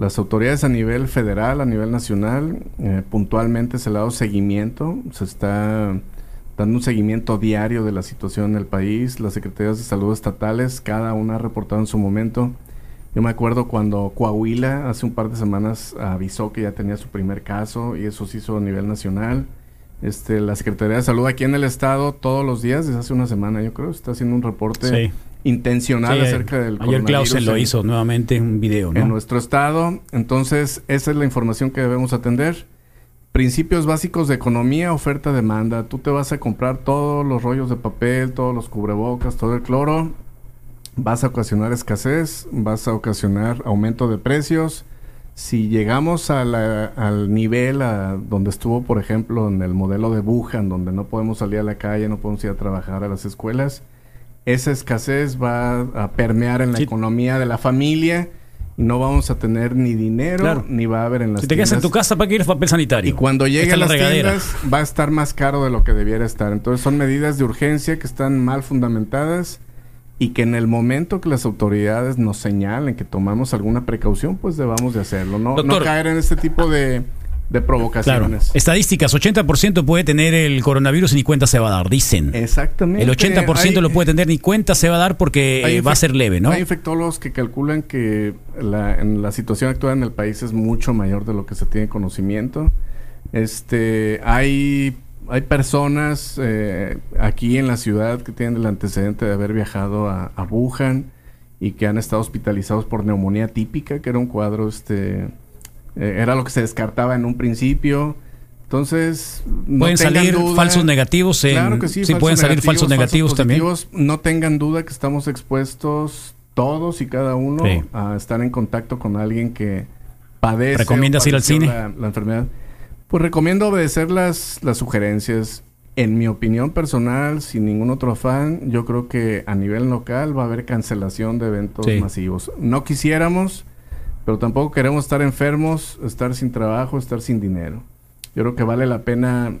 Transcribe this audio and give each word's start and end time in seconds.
Las 0.00 0.18
autoridades 0.18 0.64
a 0.64 0.70
nivel 0.70 1.08
federal, 1.08 1.60
a 1.60 1.66
nivel 1.66 1.90
nacional, 1.90 2.62
eh, 2.78 3.02
puntualmente 3.10 3.76
se 3.76 3.90
le 3.90 3.96
ha 3.96 3.98
dado 3.98 4.10
seguimiento, 4.10 4.96
se 5.12 5.24
está 5.24 5.94
dando 6.56 6.76
un 6.78 6.82
seguimiento 6.82 7.36
diario 7.36 7.84
de 7.84 7.92
la 7.92 8.02
situación 8.02 8.52
en 8.52 8.56
el 8.56 8.64
país. 8.64 9.20
Las 9.20 9.34
secretarías 9.34 9.76
de 9.76 9.84
salud 9.84 10.14
estatales, 10.14 10.80
cada 10.80 11.12
una 11.12 11.34
ha 11.34 11.38
reportado 11.38 11.82
en 11.82 11.86
su 11.86 11.98
momento. 11.98 12.50
Yo 13.14 13.20
me 13.20 13.28
acuerdo 13.28 13.68
cuando 13.68 14.10
Coahuila 14.14 14.88
hace 14.88 15.04
un 15.04 15.12
par 15.12 15.28
de 15.28 15.36
semanas 15.36 15.94
avisó 16.00 16.50
que 16.50 16.62
ya 16.62 16.72
tenía 16.72 16.96
su 16.96 17.08
primer 17.08 17.42
caso 17.42 17.94
y 17.94 18.06
eso 18.06 18.26
se 18.26 18.38
hizo 18.38 18.56
a 18.56 18.60
nivel 18.60 18.88
nacional. 18.88 19.44
Este, 20.00 20.40
la 20.40 20.56
Secretaría 20.56 20.96
de 20.96 21.02
Salud 21.02 21.26
aquí 21.26 21.44
en 21.44 21.54
el 21.54 21.62
estado 21.62 22.14
todos 22.14 22.42
los 22.42 22.62
días, 22.62 22.86
desde 22.86 23.00
hace 23.00 23.12
una 23.12 23.26
semana 23.26 23.60
yo 23.60 23.74
creo, 23.74 23.90
está 23.90 24.12
haciendo 24.12 24.34
un 24.34 24.40
reporte 24.40 24.88
Sí. 24.88 25.12
Intencional 25.44 26.18
Sí, 26.20 26.26
acerca 26.26 26.58
del 26.58 26.74
ayer 26.80 27.00
coronavirus 27.02 27.44
lo 27.44 27.56
en- 27.56 27.62
hizo 27.62 27.82
nuevamente 27.82 28.40
un 28.40 28.60
video, 28.60 28.88
en 28.88 28.94
¿no? 29.00 29.06
nuestro 29.06 29.38
estado. 29.38 30.00
Entonces, 30.12 30.82
esa 30.88 31.10
es 31.10 31.16
la 31.16 31.24
información 31.24 31.70
que 31.70 31.80
debemos 31.80 32.12
atender. 32.12 32.66
Principios 33.32 33.86
básicos 33.86 34.26
de 34.28 34.34
economía, 34.34 34.92
oferta, 34.92 35.32
demanda. 35.32 35.84
Tú 35.84 35.98
te 35.98 36.10
vas 36.10 36.32
a 36.32 36.38
comprar 36.40 36.78
todos 36.78 37.24
los 37.24 37.42
rollos 37.42 37.70
de 37.70 37.76
papel, 37.76 38.32
todos 38.32 38.54
los 38.54 38.68
cubrebocas, 38.68 39.36
todo 39.36 39.54
el 39.54 39.62
cloro. 39.62 40.10
Vas 40.96 41.22
a 41.22 41.28
ocasionar 41.28 41.72
escasez, 41.72 42.48
vas 42.50 42.88
a 42.88 42.92
ocasionar 42.92 43.62
aumento 43.64 44.08
de 44.08 44.18
precios. 44.18 44.84
Si 45.34 45.68
llegamos 45.68 46.28
a 46.30 46.44
la- 46.44 46.86
al 46.96 47.32
nivel 47.32 47.82
a 47.82 48.16
donde 48.16 48.50
estuvo, 48.50 48.82
por 48.82 48.98
ejemplo, 48.98 49.46
en 49.48 49.62
el 49.62 49.72
modelo 49.74 50.10
de 50.12 50.20
Wuhan, 50.20 50.68
donde 50.68 50.90
no 50.92 51.04
podemos 51.04 51.38
salir 51.38 51.60
a 51.60 51.62
la 51.62 51.76
calle, 51.76 52.08
no 52.08 52.18
podemos 52.18 52.42
ir 52.44 52.50
a 52.50 52.54
trabajar 52.54 53.04
a 53.04 53.08
las 53.08 53.24
escuelas, 53.24 53.82
esa 54.46 54.70
escasez 54.70 55.40
va 55.40 55.80
a 55.80 56.12
permear 56.12 56.62
en 56.62 56.72
la 56.72 56.78
Sí. 56.78 56.84
economía 56.84 57.38
de 57.38 57.46
la 57.46 57.58
familia 57.58 58.28
no 58.76 58.98
vamos 58.98 59.30
a 59.30 59.38
tener 59.38 59.76
ni 59.76 59.94
dinero 59.94 60.38
Claro. 60.42 60.64
ni 60.66 60.86
va 60.86 61.02
a 61.02 61.06
haber 61.06 61.20
en 61.20 61.32
las 61.34 61.42
Si 61.42 61.46
te 61.46 61.54
quedas 61.54 61.72
en 61.72 61.82
tu 61.82 61.90
casa, 61.90 62.16
¿para 62.16 62.28
qué 62.28 62.32
quieres 62.32 62.46
papel 62.46 62.68
sanitario? 62.68 63.10
Y 63.10 63.12
cuando 63.12 63.46
llegue 63.46 63.72
a 63.72 63.76
la 63.76 63.80
las 63.84 63.90
regadera. 63.90 64.30
tiendas 64.30 64.56
va 64.72 64.78
a 64.78 64.82
estar 64.82 65.10
más 65.10 65.34
caro 65.34 65.62
de 65.64 65.70
lo 65.70 65.84
que 65.84 65.92
debiera 65.92 66.24
estar. 66.24 66.50
Entonces 66.52 66.82
son 66.82 66.96
medidas 66.96 67.36
de 67.36 67.44
urgencia 67.44 67.98
que 67.98 68.06
están 68.06 68.42
mal 68.42 68.62
fundamentadas 68.62 69.60
y 70.18 70.30
que 70.30 70.42
en 70.42 70.54
el 70.54 70.66
momento 70.66 71.20
que 71.20 71.28
las 71.28 71.44
autoridades 71.44 72.16
nos 72.16 72.38
señalen 72.38 72.94
que 72.94 73.04
tomamos 73.04 73.52
alguna 73.52 73.84
precaución, 73.84 74.36
pues 74.38 74.56
debamos 74.56 74.94
de 74.94 75.00
hacerlo. 75.00 75.38
No, 75.38 75.62
no 75.62 75.78
caer 75.80 76.06
en 76.06 76.16
este 76.16 76.36
tipo 76.36 76.68
de, 76.70 77.02
de 77.50 77.58
Claro. 77.58 77.66
provocaciones. 77.66 78.50
Estadísticas, 78.54 79.12
80% 79.12 79.84
puede 79.84 80.04
tener 80.04 80.32
el 80.34 80.62
coronavirus 80.62 81.12
y 81.12 81.16
ni 81.16 81.22
cuenta 81.24 81.46
se 81.48 81.58
va 81.58 81.66
a 81.68 81.70
dar, 81.72 81.90
dicen. 81.90 82.32
Exactamente. 82.34 83.02
El 83.02 83.10
80% 83.10 83.78
Hay- 83.78 83.82
lo 83.82 83.90
puede 83.90 84.06
tener 84.06 84.28
ni 84.28 84.38
cuenta 84.38 84.74
se 84.76 84.88
va 84.88 84.96
a 84.96 84.98
dar 84.98 85.16
porque 85.16 85.62
eh, 85.66 85.80
va 85.80 85.90
a 85.92 85.96
ser 85.96 86.14
leve, 86.14 86.40
¿no? 86.40 86.50
Hay 86.50 86.60
infectólogos 86.60 87.18
que 87.18 87.32
calculan 87.32 87.82
que 87.82 88.34
la, 88.60 88.94
en 89.00 89.20
la 89.20 89.32
situación 89.32 89.68
actual 89.70 89.98
en 89.98 90.04
el 90.04 90.12
país 90.12 90.42
es 90.44 90.52
mucho 90.52 90.94
mayor 90.94 91.24
de 91.24 91.34
lo 91.34 91.44
que 91.44 91.54
se 91.56 91.66
tiene 91.66 91.88
conocimiento. 91.88 92.70
Este, 93.32 94.20
hay, 94.24 94.96
hay 95.28 95.40
personas 95.42 96.38
eh, 96.42 96.98
aquí 97.18 97.58
en 97.58 97.66
la 97.66 97.76
ciudad 97.76 98.22
que 98.22 98.32
tienen 98.32 98.56
el 98.60 98.66
antecedente 98.66 99.24
de 99.24 99.32
haber 99.32 99.52
viajado 99.52 100.08
a, 100.08 100.32
a 100.36 100.42
Wuhan 100.44 101.06
y 101.60 101.72
que 101.72 101.86
han 101.86 101.98
estado 101.98 102.22
hospitalizados 102.22 102.84
por 102.86 103.04
neumonía 103.04 103.48
típica, 103.48 104.00
que 104.00 104.08
era 104.10 104.18
un 104.18 104.26
cuadro, 104.26 104.68
este, 104.68 105.28
eh, 105.96 106.18
era 106.20 106.34
lo 106.34 106.44
que 106.44 106.50
se 106.50 106.60
descartaba 106.60 107.14
en 107.14 107.24
un 107.24 107.36
principio. 107.36 108.16
Entonces, 108.64 109.42
no 109.66 109.80
pueden 109.80 109.96
salir 109.98 110.34
duda- 110.34 110.54
falsos 110.54 110.84
negativos. 110.84 111.42
En, 111.44 111.52
Claro 111.52 111.78
que 111.80 111.88
sí, 111.88 112.00
falsos 112.04 112.20
pueden 112.20 112.36
salir 112.36 112.62
falsos 112.62 112.88
negativos 112.88 113.34
también. 113.34 113.62
No 113.92 114.20
tengan 114.20 114.58
duda 114.58 114.84
que 114.84 114.92
estamos 114.92 115.26
expuestos 115.28 116.34
todos 116.54 117.00
y 117.00 117.06
cada 117.06 117.34
uno 117.34 117.64
Sí. 117.64 117.82
a 117.92 118.14
estar 118.16 118.40
en 118.42 118.50
contacto 118.50 118.98
con 118.98 119.16
alguien 119.16 119.52
que 119.54 119.86
padece. 120.38 120.78
¿Recomiendas 120.78 121.26
ir 121.26 121.34
al 121.34 121.42
cine? 121.42 121.66
La, 121.66 121.88
la 121.98 122.06
enfermedad. 122.06 122.46
Pues 123.08 123.22
recomiendo 123.22 123.66
obedecer 123.68 124.10
las, 124.10 124.60
las 124.62 124.78
sugerencias. 124.78 125.64
En 125.96 126.16
mi 126.16 126.28
opinión 126.28 126.70
personal, 126.70 127.42
sin 127.42 127.64
ningún 127.66 127.90
otro 127.90 128.12
afán, 128.12 128.70
yo 128.70 128.84
creo 128.84 129.08
que 129.08 129.42
a 129.46 129.56
nivel 129.56 129.90
local 129.90 130.38
va 130.38 130.44
a 130.44 130.46
haber 130.46 130.64
cancelación 130.64 131.38
de 131.40 131.48
eventos 131.48 131.84
Sí. 131.84 132.00
masivos. 132.00 132.52
No 132.58 132.84
quisiéramos, 132.84 133.64
pero 134.24 134.38
tampoco 134.38 134.70
queremos 134.72 135.04
estar 135.04 135.22
enfermos, 135.22 135.98
estar 136.04 136.34
sin 136.34 136.52
trabajo, 136.52 136.98
estar 136.98 137.20
sin 137.20 137.40
dinero. 137.40 137.82
Yo 138.34 138.42
creo 138.42 138.54
que 138.54 138.62
vale 138.64 138.86
la 138.86 139.02
pena 139.02 139.56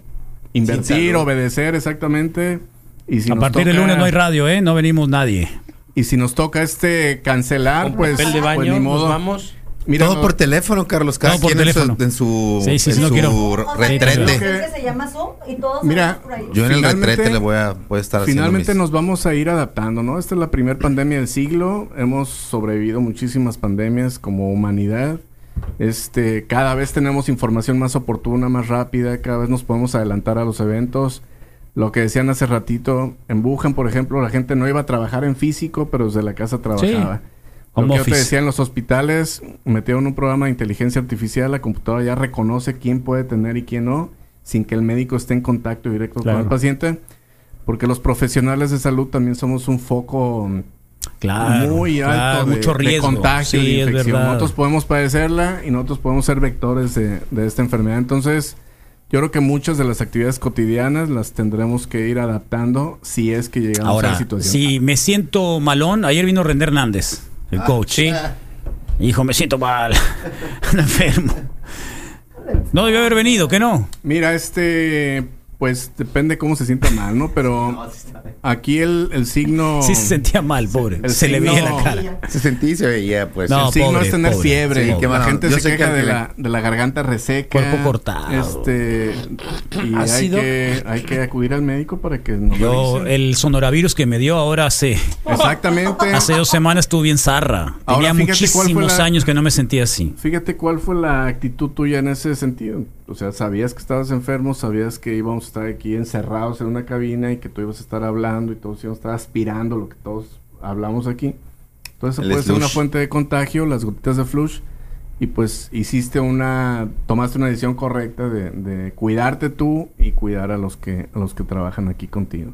invertir, 0.52 1.16
obedecer 1.16 1.74
exactamente. 1.74 2.60
Y 3.08 3.20
si 3.20 3.30
a 3.32 3.34
nos 3.34 3.42
partir 3.42 3.64
del 3.64 3.74
toca- 3.76 3.82
lunes 3.86 3.98
no 3.98 4.04
hay 4.04 4.12
radio, 4.12 4.48
¿eh? 4.48 4.60
No 4.60 4.74
venimos 4.74 5.08
nadie. 5.08 5.48
Y 5.94 6.04
si 6.04 6.16
nos 6.16 6.34
toca 6.34 6.62
este 6.62 7.20
cancelar, 7.22 7.94
pues, 7.96 8.16
pues 8.20 8.58
ni 8.60 8.68
nos 8.70 8.80
modo. 8.80 9.08
vamos. 9.08 9.56
Mira, 9.86 10.06
Todo 10.06 10.16
no- 10.16 10.20
por 10.22 10.34
teléfono, 10.34 10.86
Carlos. 10.86 11.18
Cada 11.18 11.34
Todo 11.34 11.42
por 11.42 11.52
quien 11.52 11.66
en 11.66 11.72
su- 11.74 11.80
teléfono. 11.80 12.04
en 12.04 12.10
su, 12.12 12.62
Sí, 12.64 12.78
sí, 12.78 12.92
sí, 12.92 12.96
en 12.98 13.02
no 13.02 13.08
su 13.08 13.56
retrete. 13.76 14.20
¿no 14.20 14.26
Que- 14.26 14.38
crees 14.38 14.66
que 14.66 14.76
se 14.78 14.82
llama 14.84 15.08
Zoom 15.08 15.30
y 15.48 15.54
todos 15.56 15.82
Mira, 15.82 16.04
andamos 16.10 16.22
por 16.24 16.32
ahí? 16.34 16.48
Yo 16.52 16.66
en 16.66 16.72
el 16.72 16.82
retrete 16.82 17.30
le 17.30 17.38
voy 17.38 17.56
a, 17.56 17.74
voy 17.88 17.98
a 17.98 18.00
estar 18.00 18.22
haciendo 18.22 18.42
Finalmente 18.42 18.72
mis- 18.72 18.78
nos 18.78 18.90
vamos 18.90 19.24
a 19.26 19.34
ir 19.34 19.48
adaptando, 19.48 20.02
¿no? 20.02 20.18
Esta 20.18 20.34
es 20.34 20.38
la 20.38 20.50
primera 20.50 20.78
pandemia 20.78 21.16
del 21.18 21.28
siglo. 21.28 21.88
Hemos 21.96 22.28
sobrevivido 22.28 23.00
muchísimas 23.00 23.56
pandemias 23.58 24.18
como 24.18 24.52
humanidad. 24.52 25.18
Este, 25.78 26.46
cada 26.46 26.74
vez 26.74 26.92
tenemos 26.92 27.28
información 27.28 27.78
más 27.78 27.96
oportuna, 27.96 28.48
más 28.48 28.68
rápida, 28.68 29.18
cada 29.22 29.38
vez 29.38 29.48
nos 29.48 29.62
podemos 29.62 29.94
adelantar 29.94 30.38
a 30.38 30.44
los 30.44 30.60
eventos. 30.60 31.22
Lo 31.74 31.92
que 31.92 32.00
decían 32.00 32.28
hace 32.30 32.46
ratito, 32.46 33.14
en 33.28 33.44
Wuhan, 33.44 33.74
por 33.74 33.88
ejemplo, 33.88 34.20
la 34.20 34.28
gente 34.30 34.56
no 34.56 34.68
iba 34.68 34.80
a 34.80 34.86
trabajar 34.86 35.24
en 35.24 35.36
físico, 35.36 35.88
pero 35.90 36.06
desde 36.06 36.22
la 36.22 36.34
casa 36.34 36.58
trabajaba. 36.58 37.20
Lo 37.76 37.82
Home 37.82 37.92
que 37.94 37.98
yo 37.98 38.04
te 38.04 38.10
decía 38.16 38.38
en 38.40 38.46
los 38.46 38.58
hospitales, 38.60 39.42
metieron 39.64 40.06
un 40.06 40.14
programa 40.14 40.46
de 40.46 40.50
inteligencia 40.50 41.00
artificial, 41.00 41.52
la 41.52 41.60
computadora 41.60 42.02
ya 42.04 42.14
reconoce 42.16 42.78
quién 42.78 43.00
puede 43.00 43.24
tener 43.24 43.56
y 43.56 43.62
quién 43.64 43.84
no, 43.84 44.10
sin 44.42 44.64
que 44.64 44.74
el 44.74 44.82
médico 44.82 45.16
esté 45.16 45.34
en 45.34 45.40
contacto 45.40 45.88
directo 45.90 46.20
Claro. 46.20 46.38
con 46.38 46.44
el 46.46 46.48
paciente, 46.50 46.98
porque 47.64 47.86
los 47.86 48.00
profesionales 48.00 48.70
de 48.72 48.78
salud 48.78 49.06
también 49.08 49.36
somos 49.36 49.68
un 49.68 49.78
foco 49.78 50.50
Claro. 51.20 51.68
muy 51.72 52.00
alto 52.00 52.12
claro, 52.14 52.46
de, 52.46 52.56
mucho 52.56 52.72
de 52.72 52.78
riesgo. 52.78 53.06
contagio, 53.06 53.60
Sí, 53.60 53.66
de 53.76 53.82
infección. 53.90 54.22
Nosotros 54.24 54.52
podemos 54.52 54.84
padecerla 54.84 55.60
y 55.66 55.70
nosotros 55.70 55.98
podemos 56.00 56.24
ser 56.24 56.40
vectores 56.40 56.94
de, 56.94 57.20
de 57.30 57.46
esta 57.46 57.62
enfermedad. 57.62 57.98
Entonces, 57.98 58.56
yo 59.10 59.18
creo 59.20 59.30
que 59.30 59.40
muchas 59.40 59.78
de 59.78 59.84
las 59.84 60.00
actividades 60.00 60.38
cotidianas 60.38 61.08
las 61.08 61.32
tendremos 61.32 61.86
que 61.86 62.08
ir 62.08 62.18
adaptando 62.18 62.98
si 63.02 63.32
es 63.32 63.48
que 63.48 63.60
llegamos 63.60 64.02
a 64.02 64.08
la 64.08 64.18
situación. 64.18 64.52
si 64.52 64.80
me 64.80 64.96
siento 64.96 65.60
malón, 65.60 66.04
ayer 66.04 66.24
vino 66.26 66.42
René 66.42 66.64
Hernández, 66.64 67.22
el 67.50 67.62
coach. 67.62 67.92
Sí. 67.92 68.12
Hijo, 69.00 69.24
me 69.24 69.32
siento 69.34 69.58
mal. 69.58 69.92
Ando 70.70 70.82
enfermo. 70.82 71.34
No 72.72 72.84
debió 72.84 73.00
haber 73.00 73.14
venido, 73.14 73.48
¿que 73.48 73.58
no? 73.58 73.88
Mira, 74.02 74.34
este 74.34 75.28
Pues 75.60 75.92
depende 75.96 76.38
cómo 76.38 76.56
se 76.56 76.64
sienta 76.64 76.90
mal, 76.90 77.16
¿no? 77.16 77.32
Pero 77.32 77.86
aquí 78.42 78.78
el, 78.78 79.10
el 79.12 79.26
signo... 79.26 79.82
Sí 79.90 79.94
se 79.94 80.06
sentía 80.06 80.40
mal, 80.42 80.66
pobre. 80.68 81.00
El 81.02 81.10
se 81.10 81.28
le 81.28 81.38
veía 81.38 81.54
signo- 81.60 81.76
la 81.76 81.84
cara. 81.84 82.20
Se 82.28 82.40
sentía 82.40 82.70
y 82.70 82.76
se 82.76 82.86
veía, 82.86 83.30
pues. 83.30 83.50
No, 83.50 83.66
el 83.68 83.72
signo 83.74 83.88
pobre, 83.92 84.04
es 84.06 84.10
tener 84.10 84.32
pobre. 84.32 84.42
fiebre. 84.42 84.84
Sí, 84.86 84.90
y 84.92 84.98
qué 84.98 85.06
la 85.06 85.22
gente 85.22 85.50
se 85.50 85.70
queja 85.70 85.90
que 85.90 85.96
de 85.98 86.02
la, 86.04 86.34
de 86.36 86.48
la 86.48 86.60
garganta 86.62 87.02
reseca. 87.02 87.60
Cuerpo 87.60 87.84
cortado. 87.84 88.30
Este, 88.32 89.14
y 89.84 89.94
hay 89.94 89.94
¿Ácido? 89.96 90.40
que, 90.40 90.82
hay 90.86 91.02
que 91.02 91.20
acudir 91.20 91.52
al 91.52 91.60
médico 91.62 92.00
para 92.00 92.22
que 92.22 92.32
nos 92.32 92.58
Yo, 92.58 93.04
el 93.06 93.34
sonoravirus 93.36 93.94
que 93.94 94.06
me 94.06 94.18
dio 94.18 94.36
ahora 94.36 94.64
hace, 94.64 94.98
Exactamente. 95.26 96.06
hace 96.14 96.32
dos 96.34 96.48
semanas 96.48 96.86
estuve 96.86 97.02
bien 97.04 97.18
zarra. 97.18 97.76
Ahora, 97.86 98.08
Tenía 98.08 98.14
muchísimos 98.26 98.98
la- 98.98 99.04
años 99.04 99.24
que 99.26 99.34
no 99.34 99.42
me 99.42 99.50
sentía 99.50 99.84
así. 99.84 100.14
Fíjate 100.16 100.56
cuál 100.56 100.78
fue 100.78 100.94
la 100.94 101.26
actitud 101.26 101.68
tuya 101.70 101.98
en 101.98 102.08
ese 102.08 102.34
sentido. 102.34 102.84
O 103.10 103.14
sea, 103.16 103.32
sabías 103.32 103.74
que 103.74 103.80
estabas 103.80 104.10
enfermo, 104.12 104.54
sabías 104.54 104.98
que 104.98 105.14
íbamos 105.16 105.44
a 105.44 105.46
estar 105.48 105.66
aquí 105.66 105.96
encerrados 105.96 106.60
en 106.60 106.68
una 106.68 106.86
cabina 106.86 107.32
y 107.32 107.38
que 107.38 107.48
tú 107.48 107.60
ibas 107.60 107.78
a 107.78 107.80
estar 107.80 108.04
hablando 108.04 108.52
y 108.52 108.56
todos 108.56 108.82
íbamos 108.84 108.98
a 108.98 109.00
estar 109.00 109.14
aspirando 109.14 109.76
lo 109.76 109.88
que 109.88 109.96
todos 109.96 110.40
hablamos 110.62 111.06
aquí. 111.08 111.34
Entonces, 111.94 112.24
El 112.24 112.30
puede 112.30 112.42
ser 112.44 112.54
una 112.54 112.68
fuente 112.68 112.98
de 112.98 113.08
contagio, 113.08 113.66
las 113.66 113.84
gotitas 113.84 114.16
de 114.16 114.24
flush. 114.24 114.60
Y 115.18 115.26
pues 115.26 115.68
hiciste 115.70 116.18
una, 116.20 116.88
tomaste 117.06 117.36
una 117.36 117.48
decisión 117.48 117.74
correcta 117.74 118.28
de, 118.28 118.50
de 118.52 118.92
cuidarte 118.92 119.50
tú 119.50 119.90
y 119.98 120.12
cuidar 120.12 120.50
a 120.50 120.56
los 120.56 120.78
que, 120.78 121.10
a 121.12 121.18
los 121.18 121.34
que 121.34 121.42
trabajan 121.42 121.88
aquí 121.88 122.06
contigo. 122.06 122.52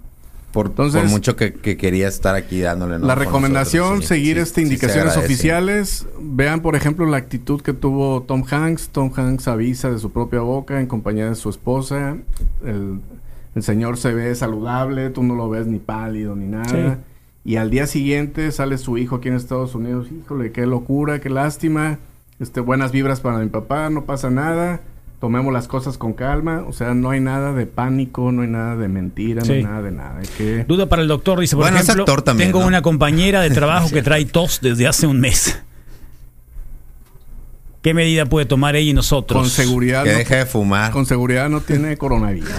Por, 0.56 0.68
Entonces- 0.68 1.02
por 1.02 1.10
mucho 1.10 1.36
que, 1.36 1.52
que 1.52 1.76
quería 1.76 2.08
estar 2.08 2.34
aquí 2.34 2.60
dándole. 2.60 2.98
¿no? 2.98 3.06
La 3.06 3.14
recomendación, 3.14 3.82
nosotros, 3.82 4.04
sí, 4.04 4.08
seguir 4.08 4.36
sí, 4.36 4.42
este 4.42 4.60
sí 4.62 4.66
se 4.66 4.72
indicaciones 4.72 5.16
oficiales. 5.18 6.06
Vean, 6.18 6.60
por 6.62 6.76
ejemplo, 6.76 7.04
la 7.04 7.18
actitud 7.18 7.60
que 7.60 7.74
tuvo 7.74 8.22
Tom 8.22 8.42
Hanks. 8.50 8.88
Tom 8.88 9.12
Hanks 9.14 9.48
avisa 9.48 9.90
de 9.90 9.98
su 9.98 10.12
propia 10.12 10.40
boca 10.40 10.80
en 10.80 10.86
compañía 10.86 11.28
de 11.28 11.34
su 11.34 11.50
esposa. 11.50 12.16
El, 12.64 13.00
el 13.54 13.62
señor 13.62 13.98
se 13.98 14.14
ve 14.14 14.34
saludable, 14.34 15.10
tú 15.10 15.22
no 15.22 15.34
lo 15.34 15.50
ves 15.50 15.66
ni 15.66 15.78
pálido 15.78 16.34
ni 16.34 16.46
nada. 16.46 17.00
Y 17.44 17.56
al 17.56 17.70
día 17.70 17.86
siguiente 17.86 18.50
sale 18.50 18.78
su 18.78 18.96
hijo 18.96 19.16
aquí 19.16 19.28
en 19.28 19.34
Estados 19.34 19.74
Unidos. 19.74 20.08
Híjole, 20.10 20.52
qué 20.52 20.64
locura, 20.64 21.20
qué 21.20 21.28
lástima. 21.28 21.98
Este, 22.40 22.60
buenas 22.60 22.92
vibras 22.92 23.20
para 23.20 23.38
mi 23.38 23.48
papá, 23.50 23.90
no 23.90 24.04
pasa 24.04 24.30
nada. 24.30 24.80
Tomemos 25.20 25.52
las 25.52 25.66
cosas 25.66 25.98
con 25.98 26.12
calma. 26.12 26.64
O 26.68 26.72
sea, 26.72 26.94
no 26.94 27.10
hay 27.10 27.20
nada 27.20 27.52
de 27.52 27.66
pánico, 27.66 28.32
no 28.32 28.42
hay 28.42 28.48
nada 28.48 28.76
de 28.76 28.88
mentira, 28.88 29.42
no 29.46 29.52
hay 29.52 29.62
nada 29.62 29.82
de 29.82 29.92
nada. 29.92 30.20
Que... 30.36 30.64
Duda 30.64 30.88
para 30.88 31.02
el 31.02 31.08
doctor, 31.08 31.40
dice, 31.40 31.56
por 31.56 31.64
Bueno, 31.64 31.78
es 31.78 31.84
ejemplo, 31.84 32.02
actor 32.02 32.22
también, 32.22 32.50
tengo 32.50 32.60
¿no? 32.60 32.66
una 32.66 32.82
compañera 32.82 33.40
de 33.40 33.50
trabajo 33.50 33.88
que 33.92 34.02
trae 34.02 34.24
tos 34.26 34.60
desde 34.60 34.86
hace 34.86 35.06
un 35.06 35.20
mes. 35.20 35.62
¿Qué 37.86 37.94
medida 37.94 38.26
puede 38.26 38.46
tomar 38.46 38.74
ella 38.74 38.90
y 38.90 38.94
nosotros? 38.94 39.40
Con 39.40 39.48
seguridad. 39.48 40.02
Que 40.02 40.10
no- 40.10 40.18
deje 40.18 40.36
de 40.38 40.46
fumar. 40.46 40.90
Con 40.90 41.06
seguridad 41.06 41.48
no 41.48 41.60
tiene 41.60 41.96
coronavirus. 41.98 42.50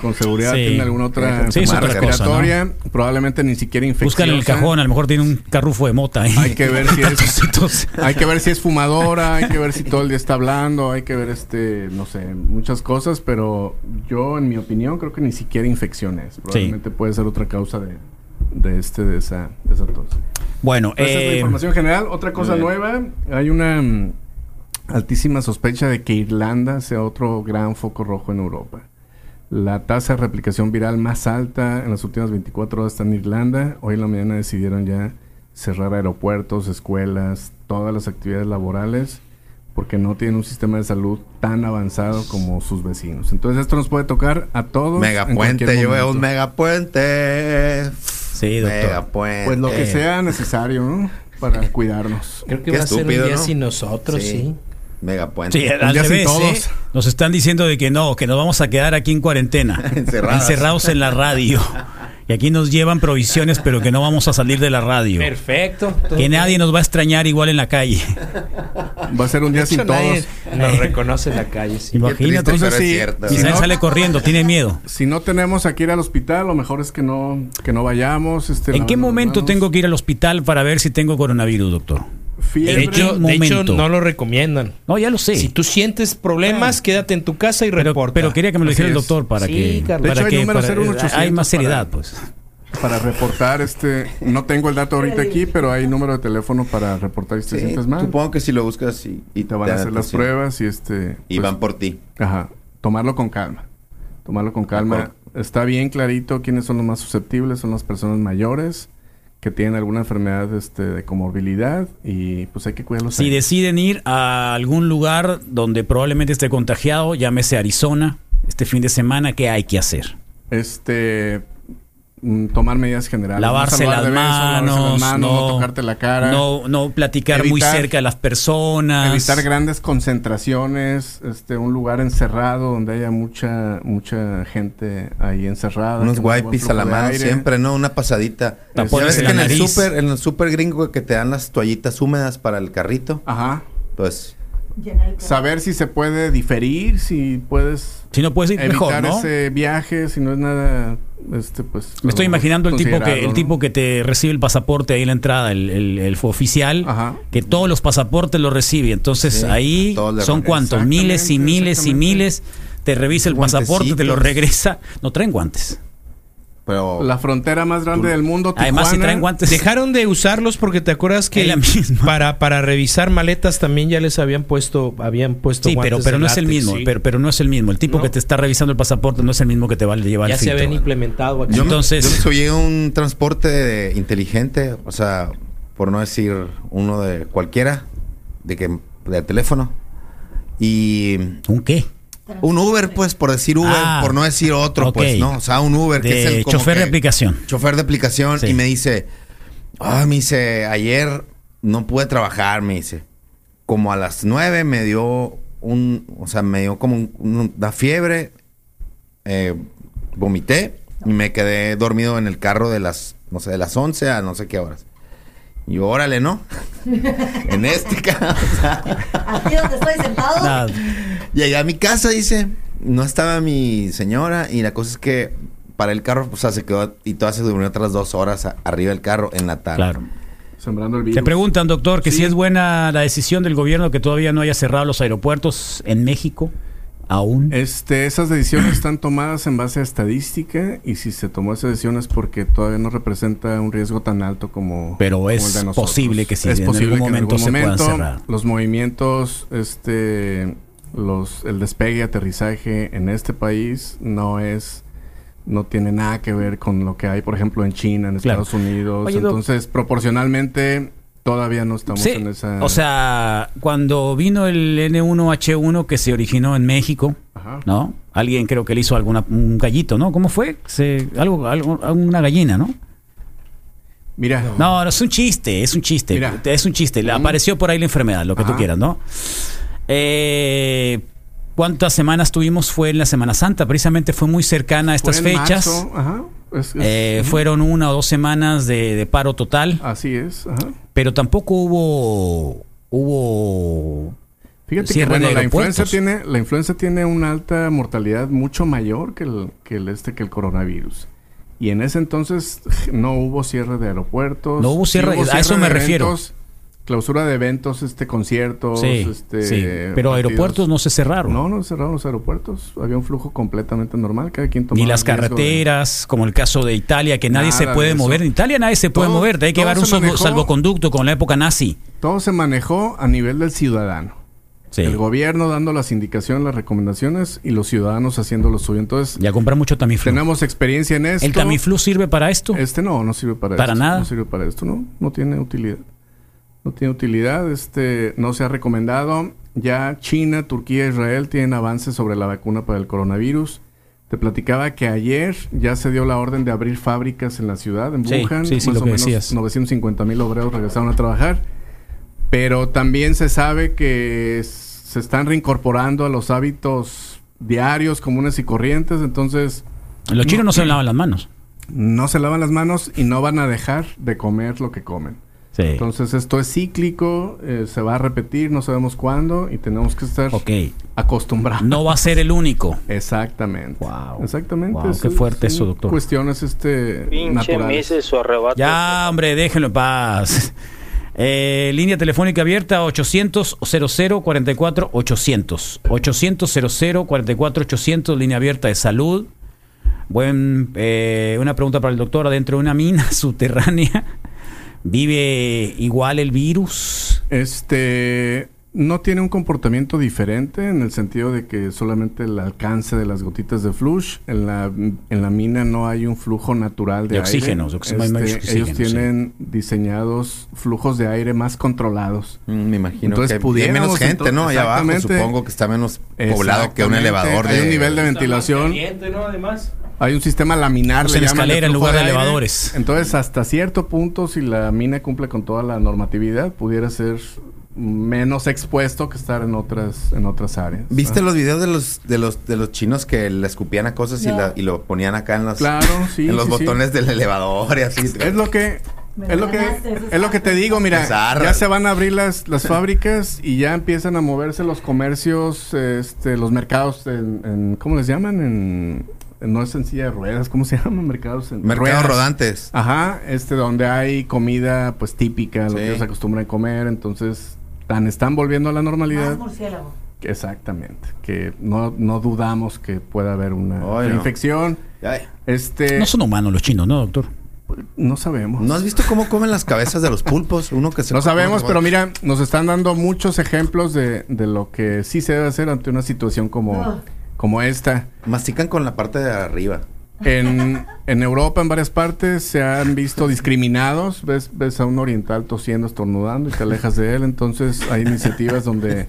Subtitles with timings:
[0.00, 0.68] Con seguridad Sí.
[0.68, 2.72] tiene alguna otra Sí, es enfermedad otra cosa, respiratoria.
[2.90, 4.06] Probablemente ni siquiera infecciosa.
[4.06, 6.34] Buscan en el cajón, a lo mejor tiene un carrufo de mota ahí.
[6.38, 7.88] Hay que ver si es-.
[7.98, 10.92] Hay que ver si es fumadora, hay que ver si todo el día está hablando,
[10.92, 13.76] hay que ver este, no sé, muchas cosas, pero
[14.08, 16.36] yo en mi opinión creo que ni siquiera infección es.
[16.40, 17.98] Probablemente puede ser otra causa de,
[18.54, 20.06] de este, de esa, de esa tos.
[20.62, 22.06] Bueno, Esa es la eh, información general.
[22.08, 24.12] Otra cosa nueva, hay una mm,
[24.88, 28.82] altísima sospecha de que Irlanda sea otro gran foco rojo en Europa.
[29.50, 33.76] La tasa de replicación viral más alta en las últimas 24 horas está en Irlanda.
[33.80, 35.12] Hoy en la mañana decidieron ya
[35.52, 39.20] cerrar aeropuertos, escuelas, todas las actividades laborales
[39.74, 43.32] porque no tienen un sistema de salud tan avanzado como sus vecinos.
[43.32, 44.94] Entonces esto nos puede tocar a todos.
[44.94, 47.90] en Megapuente, yo veo un megapuente.
[48.00, 48.82] sí, doctor.
[48.82, 49.46] Megapuente.
[49.46, 51.10] Pues lo que sea necesario, ¿no?
[51.40, 52.44] Para cuidarnos.
[52.46, 53.38] Creo que Qué va a ser un día ¿no?
[53.38, 54.54] sin nosotros, sí.
[55.00, 55.60] Megapuente.
[55.60, 56.42] Sí, Un al día sin revés, todos.
[56.66, 56.70] ¿eh?
[56.94, 59.82] Nos están diciendo de que no, que nos vamos a quedar aquí en cuarentena.
[59.94, 60.42] Encerradas.
[60.42, 61.60] Encerrados en la radio.
[62.26, 65.20] Y aquí nos llevan provisiones, pero que no vamos a salir de la radio.
[65.20, 65.92] Perfecto.
[66.16, 68.00] Que nadie nos va a extrañar igual en la calle.
[69.20, 70.56] Va a ser un día sin nadie todos.
[70.56, 71.98] Nos reconoce en la calle, sí.
[71.98, 72.52] Imagínate.
[72.52, 74.80] triste, Entonces, si él no- sale corriendo, tiene miedo.
[74.86, 78.48] Si no tenemos que ir al hospital, lo mejor es que no, que no vayamos.
[78.48, 79.46] Este, ¿En qué momento manos.
[79.46, 82.04] tengo que ir al hospital para ver si tengo coronavirus, doctor?
[82.38, 82.74] Fiebre.
[82.76, 83.74] De ¿En qué hecho, de hecho, momento?
[83.76, 84.72] no lo recomiendan.
[84.86, 85.36] No, ya lo sé.
[85.36, 88.14] Si tú sientes problemas, quédate en tu casa y pero, reporta.
[88.14, 90.02] pero quería que me lo dijera el doctor para Sí, que, Carlos.
[90.02, 92.16] De para hecho, hay que para- 01800 hay más seriedad, para- pues.
[92.82, 96.96] Para reportar, este, no tengo el dato ahorita aquí, pero hay número de teléfono para
[96.98, 98.00] reportar si te Sí, sientes mal.
[98.00, 100.16] supongo que si lo buscas y, Y te van a hacer las sí.
[100.16, 101.16] pruebas y este.
[101.28, 102.00] Y pues, van por ti.
[102.18, 102.48] Ajá.
[102.80, 103.66] Tomarlo con calma.
[104.26, 105.12] Tomarlo con calma.
[105.34, 108.88] Está bien clarito quiénes son los más susceptibles, son las personas mayores
[109.44, 113.16] que tienen alguna enfermedad este, de comorbilidad y pues hay que cuidarlos.
[113.16, 113.30] Si ahí.
[113.30, 118.16] deciden ir a algún lugar donde probablemente esté contagiado, llámese Arizona,
[118.48, 120.16] este fin de semana, ¿qué hay que hacer?
[120.50, 121.42] Este
[122.52, 123.40] tomar medidas generales.
[123.40, 126.30] No Lavarse saludar las beso, lavarse manos, las manos, no, no, tocarte la cara.
[126.30, 129.10] no, no platicar muy cerca de las personas.
[129.10, 136.00] Evitar grandes concentraciones, este, un lugar encerrado donde haya mucha mucha gente ahí encerrada.
[136.00, 137.18] Unos no wipes a la mano aire.
[137.18, 137.74] siempre, ¿no?
[137.74, 138.58] Una pasadita.
[138.74, 142.00] ¿Sabes en que en el super, en el super gringo que te dan las toallitas
[142.00, 143.22] húmedas para el carrito?
[143.26, 143.62] Ajá.
[143.96, 144.36] Pues
[145.18, 149.18] Saber si se puede diferir, si puedes Si no puedes ir, mejor, evitar ¿no?
[149.18, 150.96] ese viaje, si no es nada,
[151.32, 151.94] este, pues.
[152.02, 153.32] Me estoy lo- imaginando el tipo que el ¿no?
[153.34, 157.16] tipo que te recibe el pasaporte ahí en la entrada, el, el- el oficial, Ajá.
[157.30, 158.90] que todos los pasaportes los recibe.
[158.92, 162.42] Entonces Sí, ahí son cuántos, miles y miles y miles.
[162.82, 164.78] Te revisa el pasaporte, te lo regresa.
[165.02, 165.78] No traen guantes.
[166.66, 169.50] Pero La frontera más grande del mundo, Además, si traen guantes.
[169.50, 172.04] Dejaron de usarlos porque te acuerdas que Es la misma.
[172.06, 176.16] para para revisar maletas también ya les habían puesto habían puesto Sí, pero, guantes pero
[176.16, 176.76] de no es el mismo.
[176.76, 176.82] sí.
[176.84, 177.70] Pero, pero no es el mismo.
[177.70, 178.02] El tipo No.
[178.04, 180.28] que te está revisando el pasaporte no es el mismo que te va a llevar
[180.30, 180.58] ya el se filtro.
[180.64, 181.52] habían implementado aquí.
[181.54, 185.30] yo, me- Entonces- yo me subí a un transporte inteligente, o sea,
[185.76, 186.32] por no decir
[186.70, 187.84] uno de cualquiera,
[188.42, 189.70] de que de teléfono.
[190.58, 191.84] Y ¿Un qué?
[192.40, 195.36] Un Uber, pues, por decir Uber, Ah, por no decir otro, pues, ¿no?
[195.36, 197.38] O sea, un Uber que es el como chofer de aplicación.
[197.46, 198.46] Chofer de aplicación Sí.
[198.48, 199.06] y me dice,
[199.80, 201.24] ah, me dice, ayer
[201.62, 203.02] no pude trabajar, me dice.
[203.66, 207.72] Como a las nueve me dio un, o sea, me dio como un- un- una
[207.72, 208.32] fiebre,
[209.24, 209.54] eh,
[210.16, 214.10] vomité y me quedé dormido en el carro de las, no sé, de las 11
[214.10, 214.84] a no sé qué horas.
[215.66, 216.40] Y yo, órale, ¿no?
[216.84, 218.28] en este carro.
[218.34, 218.82] o sea,
[219.26, 220.66] Aquí donde estoy sentado.
[221.34, 222.48] Llegué a mi casa, dice,
[222.80, 225.32] no estaba mi señora y la cosa es que
[225.76, 228.56] para el carro, o sea, se quedó y toda se durmió otras dos horas a-
[228.64, 229.76] arriba del carro en la tarde.
[229.78, 230.02] Claro.
[230.58, 231.16] Sembrando el virus.
[231.16, 232.18] Te preguntan, doctor, que Sí.
[232.18, 236.04] si es buena la decisión del gobierno que todavía no haya cerrado los aeropuertos en
[236.04, 236.50] México.
[237.06, 237.52] Aún.
[237.52, 241.98] Este, esas decisiones están tomadas en base a estadística y si se tomó esa decisión
[241.98, 245.64] es porque todavía no representa un riesgo tan alto como Pero como es el de
[245.64, 245.90] nosotros.
[245.90, 248.20] posible que sí, es en posible algún que en momento algún se puedan momento cerrar.
[248.28, 250.54] los movimientos, este,
[250.96, 254.82] los, el despegue y aterrizaje en este país no es
[255.46, 258.42] no tiene nada que ver con lo que hay, por ejemplo, en China, en Claro.
[258.42, 259.06] Estados Unidos.
[259.08, 259.18] Oye.
[259.18, 260.90] Entonces, proporcionalmente
[261.22, 262.64] todavía no estamos Sí, en esa.
[262.64, 267.60] o sea, cuando vino el N1H1 que se originó en México, Ajá.
[267.66, 267.92] ¿no?
[268.14, 270.12] Alguien creo que le hizo alguna, un gallito, ¿no?
[270.12, 270.56] ¿Cómo fue?
[270.66, 272.72] Se, algo, algo, una gallina, ¿no?
[274.16, 276.14] Mira, No, no, es un chiste, es un chiste.
[276.14, 276.40] Mira.
[276.44, 277.02] Es un chiste.
[277.02, 277.16] Le Mm.
[277.16, 278.56] apareció por ahí la enfermedad, lo que tú Ajá.
[278.58, 278.98] quieras, ¿no?
[279.88, 281.00] Eh,
[281.54, 282.72] ¿Cuántas semanas tuvimos?
[282.72, 285.66] Fue en la Semana Santa, precisamente fue muy cercana a estas fue en fechas.
[285.66, 290.14] marzo, ajá, es- es- Eh, fueron una o dos semanas de, de paro total, Así
[290.14, 290.72] es, ajá.
[290.92, 294.14] pero tampoco hubo hubo
[294.66, 295.90] Fíjate que Cierre bueno, de la influenza aeropuertos.
[295.90, 300.22] tiene la influenza tiene una alta mortalidad mucho mayor que el, que el este que
[300.22, 301.06] el coronavirus.
[301.60, 304.60] Y en ese entonces no hubo cierre de aeropuertos.
[304.62, 306.16] No hubo sí cierre, a eso me de refiero.
[306.84, 309.54] Clausura de eventos, este conciertos, sí, este sí,
[309.94, 310.16] pero partidos.
[310.16, 311.32] aeropuertos no se cerraron.
[311.32, 312.72] No, no cerraron los aeropuertos.
[312.80, 314.32] Había un flujo completamente normal.
[314.32, 317.58] Cada quien tomaba Ni las de- carreteras, como el caso de Italia, que nadie Nada
[317.58, 318.22] se puede mover.
[318.22, 321.12] En Italia nadie se puede mover, hay que llevar un se manejó- salvoconducto con la
[321.12, 321.78] época nazi.
[322.00, 324.22] Todo se manejó a nivel del ciudadano.
[324.70, 324.82] Sí.
[324.82, 328.80] El gobierno dando las indicaciones, las recomendaciones y los ciudadanos haciendo lo suyo.
[328.80, 330.10] Entonces, Ya comprar mucho Tamiflu.
[330.10, 331.24] tenemos experiencia en esto.
[331.24, 332.56] ¿El Tamiflu sirve para esto?
[332.56, 333.84] Este no, no sirve para, ¿Para esto.
[333.84, 333.98] nada?
[334.00, 334.84] No sirve para esto, ¿no?
[334.98, 335.76] No tiene utilidad.
[336.64, 339.32] No tiene utilidad, este, no se ha recomendado.
[339.54, 343.60] Ya China, Turquía, Israel tienen avances sobre la vacuna para el coronavirus.
[344.08, 347.94] Te platicaba que ayer ya se dio la orden de abrir fábricas en la ciudad,
[347.94, 348.46] en Sí, Wuhan.
[348.46, 349.32] sí, sí, Más lo o que menos decías.
[349.32, 351.42] 950 mil obreros regresaron a trabajar.
[352.30, 359.00] Pero también se sabe que se están reincorporando a los hábitos diarios, comunes y corrientes.
[359.02, 359.64] Entonces,
[360.10, 361.28] Los chinos no se lavan las manos.
[361.68, 365.16] no se lavan las manos y no van a dejar de comer lo que comen.
[365.56, 365.62] Sí.
[365.62, 370.04] Entonces esto es cíclico, eh, se va a repetir, no sabemos cuándo y tenemos que
[370.04, 370.32] estar
[370.96, 371.62] acostumbrados.
[371.62, 372.76] No va a ser el único.
[372.88, 373.76] Exactamente.
[373.78, 374.24] Wow.
[374.24, 374.80] Exactamente.
[374.80, 375.92] Wow, qué fuerte eso, doctor.
[375.92, 377.56] Cuestiones este Pinche.
[377.58, 378.56] Mises su arrebato.
[378.56, 380.52] Ya, hombre, déjenlo en paz.
[381.16, 388.74] Eh, línea telefónica abierta 800 00 44 800 800 00 44 800 línea abierta de
[388.74, 389.26] salud.
[390.08, 392.26] Buen, eh, una pregunta para el doctor.
[392.26, 394.04] Adentro de una mina subterránea
[394.84, 397.24] vive igual el virus.
[397.30, 403.06] Este no tiene un comportamiento diferente en el sentido de que solamente el alcance de
[403.06, 407.14] las gotitas de flush en la en la mina no hay un flujo natural de,
[407.14, 407.20] De aire.
[407.38, 408.74] oxígeno, de oxígeno, hay Este, ellos sí.
[408.74, 412.40] tienen diseñados flujos de aire más controlados.
[412.46, 414.48] Mm, Me imagino Entonces, que hay menos gente, ¿no?
[414.48, 416.00] Allá abajo supongo que está menos
[416.32, 417.62] poblado que un elevador Hay de...
[417.62, 418.74] un nivel de ventilación.
[419.12, 419.18] ¿no?
[419.22, 419.72] Además.
[419.98, 421.06] Hay un sistema laminar.
[421.06, 422.10] Llaman, escalera en lugar de aire.
[422.10, 422.72] elevadores.
[422.74, 427.20] Entonces, hasta cierto punto, si la mina cumple con toda la normatividad, pudiera ser
[427.76, 430.84] menos expuesto que estar en otras, en otras áreas.
[430.90, 434.22] ¿Viste los videos de los de los de los chinos que le escupían a cosas
[434.24, 436.58] y, la- y lo ponían acá en los Claro, sí, en los sí, sí.
[436.64, 438.02] botones del elevador y así?
[438.20, 438.80] Es lo que
[439.28, 439.58] es lo que
[440.10, 443.58] es lo que te digo, mira, ya se van a abrir las, las fábricas y
[443.58, 448.40] ya empiezan a moverse los comercios, este, los mercados en, en- ¿cómo les llaman?
[448.40, 449.06] En-
[449.46, 451.06] no es en silla de ruedas, ¿cómo se llaman?
[451.06, 452.06] Mercados en Mercados ruedas.
[452.06, 452.70] rodantes.
[452.72, 455.76] Ajá, este donde hay comida pues típica, lo Sí.
[455.76, 459.38] que ellos acostumbran a comer, entonces tan están volviendo a la Más normalidad.
[460.22, 464.04] Exactamente, que no, no dudamos que pueda haber una no.
[464.14, 464.78] infección.
[465.02, 467.26] Ay, Este, No son humanos los chinos, ¿no, doctor?
[467.96, 468.62] no sabemos.
[468.62, 470.70] ¿No has visto cómo comen las cabezas de los pulpos?
[470.70, 474.70] Uno que se No sabemos, pero mira, nos están dando muchos ejemplos de, de lo
[474.70, 477.00] que sí se debe hacer ante una situación como.
[477.44, 478.06] Como esta.
[478.24, 479.82] Mastican con la parte de arriba.
[480.24, 484.24] En, en Europa, en varias partes, se han visto discriminados.
[484.24, 487.22] Ves, ves a un oriental tosiendo, estornudando y te alejas de él.
[487.22, 489.08] Entonces, hay iniciativas donde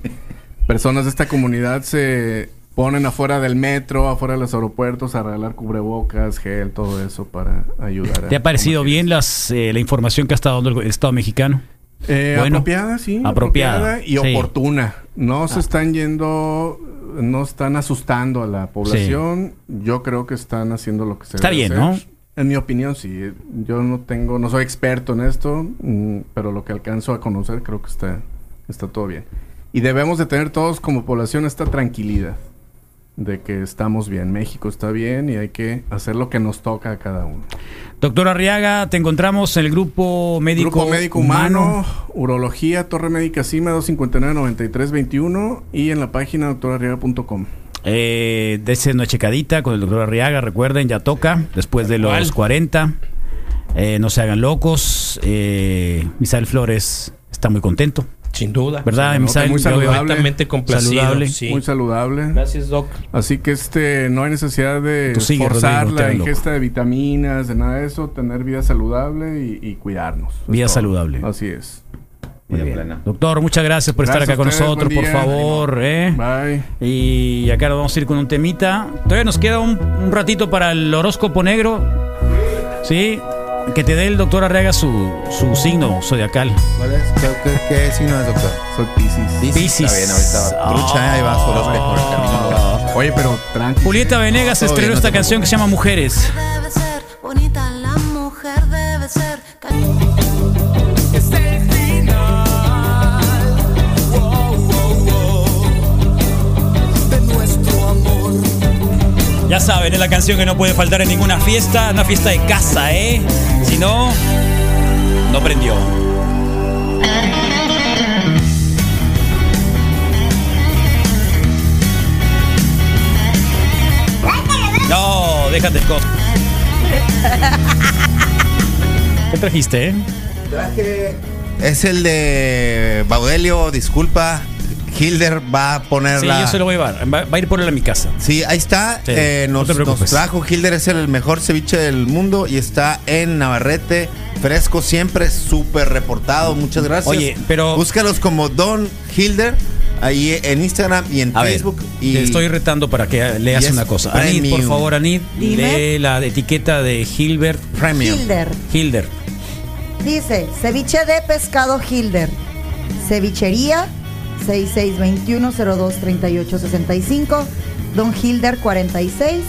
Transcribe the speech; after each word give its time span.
personas 0.68 1.06
de 1.06 1.12
esta 1.12 1.30
comunidad 1.30 1.84
se 1.84 2.50
ponen 2.76 3.06
afuera 3.06 3.40
del 3.40 3.56
metro, 3.56 4.10
afuera 4.10 4.34
de 4.34 4.42
los 4.42 4.54
aeropuertos 4.54 5.16
a 5.16 5.24
regalar 5.24 5.56
cubrebocas, 5.56 6.38
gel, 6.38 6.72
todo 6.72 7.02
eso 7.06 7.24
para 7.24 7.64
ayudar. 7.80 8.26
a 8.26 8.28
¿Te 8.28 8.36
ha 8.36 8.44
parecido 8.44 8.84
bien 8.84 9.08
las, 9.08 9.50
eh, 9.50 9.72
la 9.72 9.80
información 9.80 10.28
que 10.28 10.34
ha 10.34 10.36
estado 10.36 10.62
dando 10.62 10.82
el 10.82 10.88
Estado 10.90 11.14
mexicano? 11.14 11.62
Eh, 12.08 12.36
Bueno, 12.40 12.58
apropiada, 12.58 12.98
sí. 12.98 13.22
apropiada, 13.24 14.02
y 14.04 14.18
sí. 14.18 14.18
Ah. 14.18 14.22
oportuna. 14.38 14.96
No 15.16 15.48
se 15.48 15.60
están 15.60 15.94
yendo, 15.94 16.80
no 17.22 17.44
están 17.44 17.76
asustando 17.76 18.44
a 18.44 18.48
la 18.48 18.68
población. 18.68 19.54
Yo 19.68 20.04
creo 20.04 20.26
que 20.26 20.34
están 20.34 20.72
haciendo 20.72 21.06
lo 21.06 21.18
que 21.20 21.26
se 21.28 21.38
Está 21.38 21.50
debe 21.50 21.62
bien, 21.68 21.74
hacer. 21.74 22.06
¿no? 22.08 22.16
En 22.42 22.48
mi 22.50 22.56
opinión, 22.58 22.96
sí. 22.96 23.32
Yo 23.66 23.82
no 23.82 24.02
tengo, 24.02 24.40
no 24.40 24.50
soy 24.50 24.64
experto 24.64 25.14
en 25.14 25.22
esto, 25.22 25.66
mm, 25.82 26.18
pero 26.34 26.52
lo 26.52 26.66
que 26.66 26.74
alcanzo 26.74 27.14
a 27.14 27.20
conocer 27.22 27.64
creo 27.64 27.82
que 27.82 27.90
está, 27.90 28.20
está 28.68 28.88
todo 28.88 29.08
bien. 29.08 29.24
Y 29.72 29.80
debemos 29.82 30.18
de 30.18 30.26
tener 30.26 30.50
todos 30.50 30.80
como 30.82 31.06
población 31.06 31.46
esta 31.46 31.66
tranquilidad 31.66 32.36
de 33.18 33.42
que 33.42 33.62
estamos 33.62 34.10
bien, 34.10 34.32
México 34.32 34.68
está 34.68 34.92
bien 34.92 35.30
y 35.30 35.38
hay 35.38 35.50
que 35.50 35.84
hacer 35.90 36.16
lo 36.16 36.30
que 36.30 36.40
nos 36.40 36.62
toca 36.62 36.92
a 36.92 36.98
cada 36.98 37.26
uno. 37.26 37.44
Doctor 38.02 38.28
Arriaga, 38.28 38.90
te 38.90 38.98
encontramos 38.98 39.56
en 39.58 39.66
el 39.66 39.72
grupo 39.72 40.40
médico, 40.42 40.70
Grupo 40.70 40.90
Médico 40.90 41.20
Humano, 41.20 41.86
Urología, 42.14 42.90
Torre 42.90 43.10
Médica 43.10 43.44
Cima, 43.44 43.72
259-9321 43.72 45.62
y 45.72 45.92
en 45.92 46.00
la 46.00 46.12
página 46.12 46.48
doctorarriaga.com. 46.48 47.46
Eh, 47.88 48.60
dése 48.64 48.92
una 48.92 49.06
checadita 49.06 49.62
con 49.64 49.76
el 49.76 49.80
doctor 49.80 50.02
Arriaga, 50.02 50.42
recuerden, 50.42 50.88
ya 50.88 51.00
toca, 51.00 51.46
después 51.56 51.88
de 51.88 52.00
los 52.00 52.32
40. 52.32 52.96
Eh, 53.76 54.00
no 54.00 54.10
se 54.10 54.22
hagan 54.22 54.42
locos. 54.42 55.20
Eh, 55.24 56.08
Misael 56.20 56.48
Flores 56.48 57.14
está 57.32 57.50
muy 57.50 57.62
contento, 57.62 58.06
Sin 58.36 58.52
duda. 58.54 58.82
¿verdad, 58.86 59.20
muy 59.20 59.60
saludable. 59.60 59.88
Completamente 59.98 60.48
complacido. 60.48 61.02
Saludable. 61.02 61.28
sí. 61.30 61.50
Muy 61.50 61.62
saludable. 61.62 62.34
Gracias, 62.34 62.68
Doc. 62.70 62.88
Así 63.12 63.38
que 63.38 63.52
este 63.52 64.10
no 64.10 64.24
hay 64.24 64.32
necesidad 64.32 64.82
de 64.82 65.16
sigue, 65.20 65.48
forzar 65.48 65.86
Rodrigo, 65.88 66.00
la 66.02 66.08
loco. 66.10 66.20
ingesta 66.30 66.52
de 66.52 66.60
vitaminas, 66.60 67.48
de 67.48 67.56
nada 67.56 67.76
de 67.76 67.88
eso, 67.88 68.10
tener 68.10 68.44
vida 68.44 68.62
saludable 68.62 69.42
y, 69.42 69.60
y 69.62 69.76
cuidarnos. 69.76 70.34
Vida 70.48 70.66
todo. 70.66 70.74
saludable. 70.76 71.22
Así 71.24 71.48
es. 71.48 71.84
Muy 72.48 72.62
bien. 72.62 72.74
plena. 72.76 73.02
Doctor, 73.04 73.42
muchas 73.42 73.64
gracias 73.64 73.96
por 73.96 74.06
estar 74.06 74.22
acá 74.22 74.36
con 74.36 74.48
ustedes, 74.50 74.68
nosotros, 74.70 74.94
por 74.94 75.06
favor. 75.06 75.80
¿eh? 75.82 76.14
Bye. 76.16 76.88
Y 76.88 77.50
acá 77.50 77.70
nos 77.70 77.78
vamos 77.78 77.96
a 77.96 78.00
ir 78.00 78.06
con 78.06 78.18
un 78.18 78.28
temita. 78.28 78.88
Todavía 79.06 79.24
nos 79.24 79.40
queda 79.40 79.60
un, 79.60 79.80
un 79.80 80.12
ratito 80.12 80.50
para 80.50 80.72
el 80.74 80.94
horóscopo 80.94 81.42
negro. 81.42 81.80
¿Sí? 82.84 83.20
Que 83.74 83.84
te 83.84 83.96
dé 83.96 84.08
el 84.08 84.16
doctor 84.18 84.44
Arriaga 84.44 84.72
su, 84.72 85.12
su 85.38 85.54
signo 85.56 86.02
zodiacal. 86.02 86.54
¿Cuál 86.78 86.94
es? 86.94 87.02
¿Qué, 87.20 87.28
qué- 87.44 87.62
qué 87.68 87.92
signo 87.92 88.20
es, 88.22 88.26
doctor? 88.28 88.52
Soy 88.76 88.86
Pisces. 88.96 89.54
Piscis. 89.54 89.92
Está 89.92 89.98
bien, 89.98 90.12
ahorita 90.12 90.58
va. 90.66 90.70
Trucha, 90.74 91.14
ahí 91.14 91.22
va 91.22 91.38
horóscopo 91.38 91.90
por 91.90 92.00
el 92.00 92.06
camino. 92.06 92.92
Oye, 92.96 93.12
pero 93.14 93.38
tranqui. 93.54 93.84
Julieta 93.84 94.18
Venegas 94.20 94.60
Todo 94.60 94.68
estrenó 94.70 94.88
bien, 94.90 94.92
no 94.94 94.98
esta 95.00 95.12
canción 95.12 95.42
que 95.42 95.48
se 95.48 95.52
llama 95.52 95.68
Mujeres. 95.68 96.32
Debe 96.54 96.72
ser 96.72 97.04
bonita 97.22 97.70
la 97.72 97.94
mujer, 97.98 98.66
debe 98.68 99.10
ser 99.10 99.40
cali- 99.60 99.95
Ya 109.56 109.62
saben, 109.62 109.94
es 109.94 110.00
la 110.00 110.10
canción 110.10 110.38
que 110.38 110.46
no 110.46 110.58
puede 110.58 110.74
faltar 110.74 111.02
en 111.02 111.08
ninguna 111.08 111.40
fiesta, 111.40 111.92
una 111.92 112.04
fiesta 112.04 112.30
de 112.30 112.46
casa, 112.46 112.94
¿eh? 112.94 113.22
Si 113.64 113.78
no, 113.78 114.12
no 115.32 115.42
prendió. 115.42 115.74
No, 124.90 125.50
déjate 125.52 125.80
el. 125.80 126.02
¿Qué 129.32 129.38
trajiste, 129.38 129.88
eh? 129.88 129.96
Traje. 130.50 131.16
Es 131.62 131.86
el 131.86 132.04
de 132.04 133.06
Baudelio, 133.08 133.72
disculpa. 133.72 134.42
Hilder 134.98 135.42
va 135.54 135.76
a 135.76 135.84
poner 135.84 136.20
Sí, 136.22 136.26
la. 136.28 136.42
yo 136.42 136.48
se 136.48 136.58
lo 136.58 136.66
voy 136.66 136.76
a 136.76 136.78
llevar. 136.78 137.14
Va, 137.14 137.26
va 137.26 137.36
a 137.36 137.40
ir 137.40 137.48
por 137.48 137.60
él 137.62 137.68
a 137.68 137.72
mi 137.72 137.82
casa. 137.82 138.10
Sí, 138.20 138.44
ahí 138.44 138.58
está. 138.58 139.02
Sí, 139.06 139.12
Eh, 139.16 139.48
no 139.50 139.60
nos, 139.60 139.68
te 139.68 139.74
preocupes. 139.76 140.02
nos 140.02 140.10
trajo 140.12 140.44
Hilder, 140.48 140.74
es 140.74 140.88
el 140.88 141.08
mejor 141.08 141.40
ceviche 141.42 141.78
del 141.78 142.08
mundo 142.08 142.48
y 142.48 142.58
está 142.58 143.00
en 143.06 143.38
Navarrete. 143.38 144.10
Fresco 144.42 144.82
siempre, 144.82 145.30
súper 145.32 145.90
reportado. 145.90 146.56
Muchas 146.56 146.84
gracias. 146.84 147.08
Oye, 147.08 147.38
pero- 147.48 147.76
Búscalos 147.76 148.20
como 148.20 148.50
Don 148.50 148.88
Hilder 149.16 149.56
ahí 150.02 150.38
en 150.44 150.62
Instagram 150.62 151.06
y 151.12 151.22
en 151.22 151.36
A 151.36 151.42
Facebook. 151.44 151.78
ver, 151.78 151.86
y 152.02 152.14
te 152.14 152.24
estoy 152.24 152.48
retando 152.48 152.90
para 152.90 153.08
que 153.08 153.40
leas 153.40 153.64
y 153.64 153.68
es 153.68 153.72
una 153.72 153.86
cosa. 153.86 154.12
Anid, 154.12 154.42
por 154.42 154.50
premium. 154.52 154.68
favor, 154.70 154.94
Anid, 154.94 155.22
Dime. 155.40 155.78
lee 155.78 156.00
la 156.00 156.24
etiqueta 156.24 156.82
de 156.84 157.08
Hilbert 157.18 157.60
Premium. 157.80 158.20
Hilder. 158.20 158.48
Hilder. 158.74 159.08
Dice, 160.04 160.46
ceviche 160.62 161.00
de 161.06 161.22
pescado 161.28 161.80
Hilder. 161.90 162.30
Cevichería 163.08 163.88
6621-023865. 164.46 167.46
Don 167.96 168.14
Hilder 168.22 168.58
46. 168.58 169.42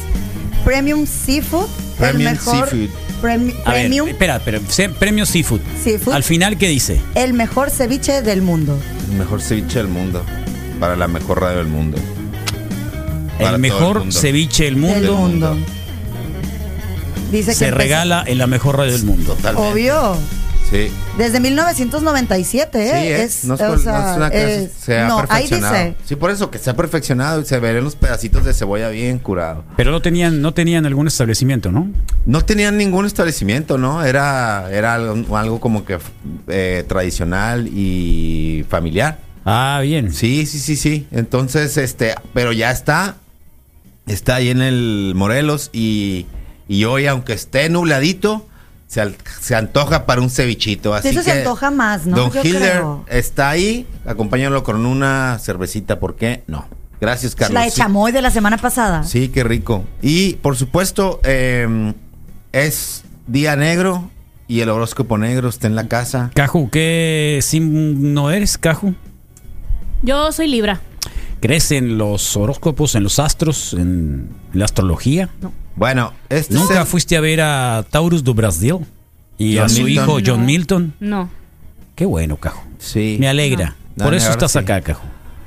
Premium 0.64 1.06
Seafood. 1.06 1.66
Premium 1.98 2.28
el 2.28 2.34
mejor, 2.34 2.68
Seafood. 2.70 2.88
Premi- 3.22 3.54
A 3.64 3.72
premium, 3.72 4.06
ver, 4.06 4.14
espera, 4.14 4.40
pero 4.44 4.60
premio 4.98 5.24
Seafood. 5.26 5.60
Seafood. 5.82 6.12
Al 6.14 6.22
final, 6.22 6.58
¿qué 6.58 6.68
dice? 6.68 7.00
el 7.14 7.32
mejor 7.32 7.70
ceviche 7.70 8.20
del 8.22 8.42
mundo. 8.42 8.78
El 9.10 9.16
mejor 9.18 9.40
ceviche 9.40 9.78
del 9.78 9.88
mundo. 9.88 10.22
Para 10.78 10.94
la 10.96 11.08
mejor 11.08 11.40
radio 11.40 11.58
del 11.58 11.68
mundo. 11.68 11.96
Para 13.38 13.48
el 13.50 13.54
el 13.56 13.60
mejor 13.62 14.00
mundo. 14.00 14.18
ceviche 14.18 14.64
del 14.64 14.74
Del 14.74 14.82
mundo 14.82 15.16
mundo. 15.16 15.56
Dice 17.32 17.50
que 17.52 17.56
se 17.56 17.64
empezó- 17.68 17.78
regala 17.78 18.22
en 18.26 18.36
la 18.38 18.46
mejor 18.46 18.76
radio 18.76 18.92
del 18.92 19.04
mundo. 19.04 19.32
Totalmente. 19.34 19.70
Obvio. 19.72 20.16
Sí. 20.70 20.90
Desde 21.16 21.38
1997, 21.38 22.82
¿eh? 22.82 22.88
Sí, 22.90 22.96
¿eh? 23.08 23.22
Es, 23.22 23.44
no 23.44 23.54
es, 23.54 23.60
o 23.60 23.66
por- 23.68 23.78
sea, 23.78 23.92
no 23.92 24.10
es 24.10 24.16
una 24.16 24.28
es- 24.28 24.72
se 24.72 24.98
ha 24.98 25.06
no, 25.06 25.18
ahí 25.20 25.26
perfeccionado. 25.48 25.74
dice. 25.74 25.96
Sí, 26.04 26.16
por 26.16 26.30
eso 26.32 26.50
que 26.50 26.58
se 26.58 26.70
ha 26.70 26.74
perfeccionado 26.76 27.40
y 27.40 27.44
se 27.44 27.58
ven 27.60 27.84
los 27.84 27.94
pedacitos 27.94 28.44
de 28.44 28.52
cebolla 28.52 28.88
bien 28.88 29.18
curado. 29.20 29.64
Pero 29.76 29.92
no 29.92 30.02
tenían, 30.02 30.42
no 30.42 30.54
tenían 30.54 30.84
algún 30.84 31.06
establecimiento, 31.06 31.70
¿no? 31.70 31.88
No 32.26 32.44
tenían 32.44 32.76
ningún 32.76 33.06
establecimiento, 33.06 33.78
¿no? 33.78 34.04
Era, 34.04 34.68
era 34.72 34.94
algo, 34.94 35.36
algo 35.36 35.60
como 35.60 35.84
que 35.84 35.98
eh, 36.48 36.84
tradicional 36.88 37.68
y 37.68 38.64
familiar. 38.68 39.18
Ah, 39.44 39.78
bien. 39.82 40.12
Sí, 40.12 40.46
sí, 40.46 40.58
sí, 40.58 40.74
sí. 40.74 41.06
Entonces, 41.12 41.76
este, 41.76 42.14
pero 42.34 42.52
ya 42.52 42.72
está. 42.72 43.16
Está 44.06 44.36
ahí 44.36 44.50
en 44.50 44.60
el 44.62 45.12
Morelos 45.14 45.70
y, 45.72 46.26
y 46.68 46.84
hoy, 46.84 47.06
aunque 47.06 47.32
esté 47.32 47.68
nubladito, 47.68 48.46
se, 48.86 49.00
al- 49.00 49.16
se 49.40 49.54
antoja 49.54 50.06
para 50.06 50.20
un 50.20 50.30
cevichito. 50.30 50.94
Así 50.94 51.08
eso 51.08 51.22
se 51.22 51.32
que 51.32 51.38
antoja 51.38 51.70
más, 51.70 52.06
¿no? 52.06 52.16
Don 52.16 52.30
Yo 52.32 52.42
Hilder 52.42 52.70
creo. 52.72 53.04
está 53.08 53.50
ahí. 53.50 53.86
Acompáñalo 54.06 54.62
con 54.62 54.84
una 54.86 55.38
cervecita, 55.40 55.98
¿por 55.98 56.16
qué? 56.16 56.42
No. 56.46 56.66
Gracias, 57.00 57.34
Carlos. 57.34 57.54
La 57.54 57.64
de 57.66 57.70
chamoy 57.72 58.10
de 58.12 58.22
la 58.22 58.30
semana 58.30 58.56
pasada. 58.56 59.02
Sí, 59.04 59.28
qué 59.28 59.44
rico. 59.44 59.84
Y 60.00 60.34
por 60.34 60.56
supuesto, 60.56 61.20
eh, 61.24 61.92
es 62.52 63.04
día 63.26 63.54
negro 63.56 64.10
y 64.48 64.60
el 64.60 64.70
horóscopo 64.70 65.18
negro 65.18 65.48
está 65.50 65.66
en 65.66 65.74
la 65.74 65.88
casa. 65.88 66.30
Caju, 66.34 66.70
¿qué 66.70 67.40
signo 67.42 68.30
eres, 68.30 68.56
Caju? 68.56 68.94
Yo 70.02 70.32
soy 70.32 70.46
Libra. 70.46 70.80
¿Crees 71.40 71.70
en 71.72 71.98
los 71.98 72.34
horóscopos, 72.36 72.94
en 72.94 73.02
los 73.02 73.18
astros, 73.18 73.74
en 73.74 74.30
la 74.54 74.64
astrología? 74.64 75.28
Bueno, 75.76 76.12
este 76.28 76.54
es 76.54 76.60
¿Nunca 76.60 76.80
el- 76.80 76.86
fuiste 76.86 77.16
a 77.16 77.20
ver 77.20 77.40
a 77.42 77.84
Taurus 77.90 78.24
do 78.24 78.34
Brasil? 78.34 78.78
Y 79.38 79.58
a 79.58 79.68
su 79.68 79.82
Milton. 79.82 79.92
hijo 80.04 80.18
John 80.24 80.40
No. 80.40 80.46
Milton. 80.46 80.94
No. 81.00 81.30
Qué 81.94 82.06
bueno, 82.06 82.36
Caju. 82.38 82.60
Sí. 82.78 83.16
Me 83.20 83.28
alegra. 83.28 83.76
No, 83.94 84.04
Por 84.06 84.14
eso 84.14 84.30
estás 84.30 84.52
sí. 84.52 84.58
acá, 84.58 84.80
Caju. 84.80 85.02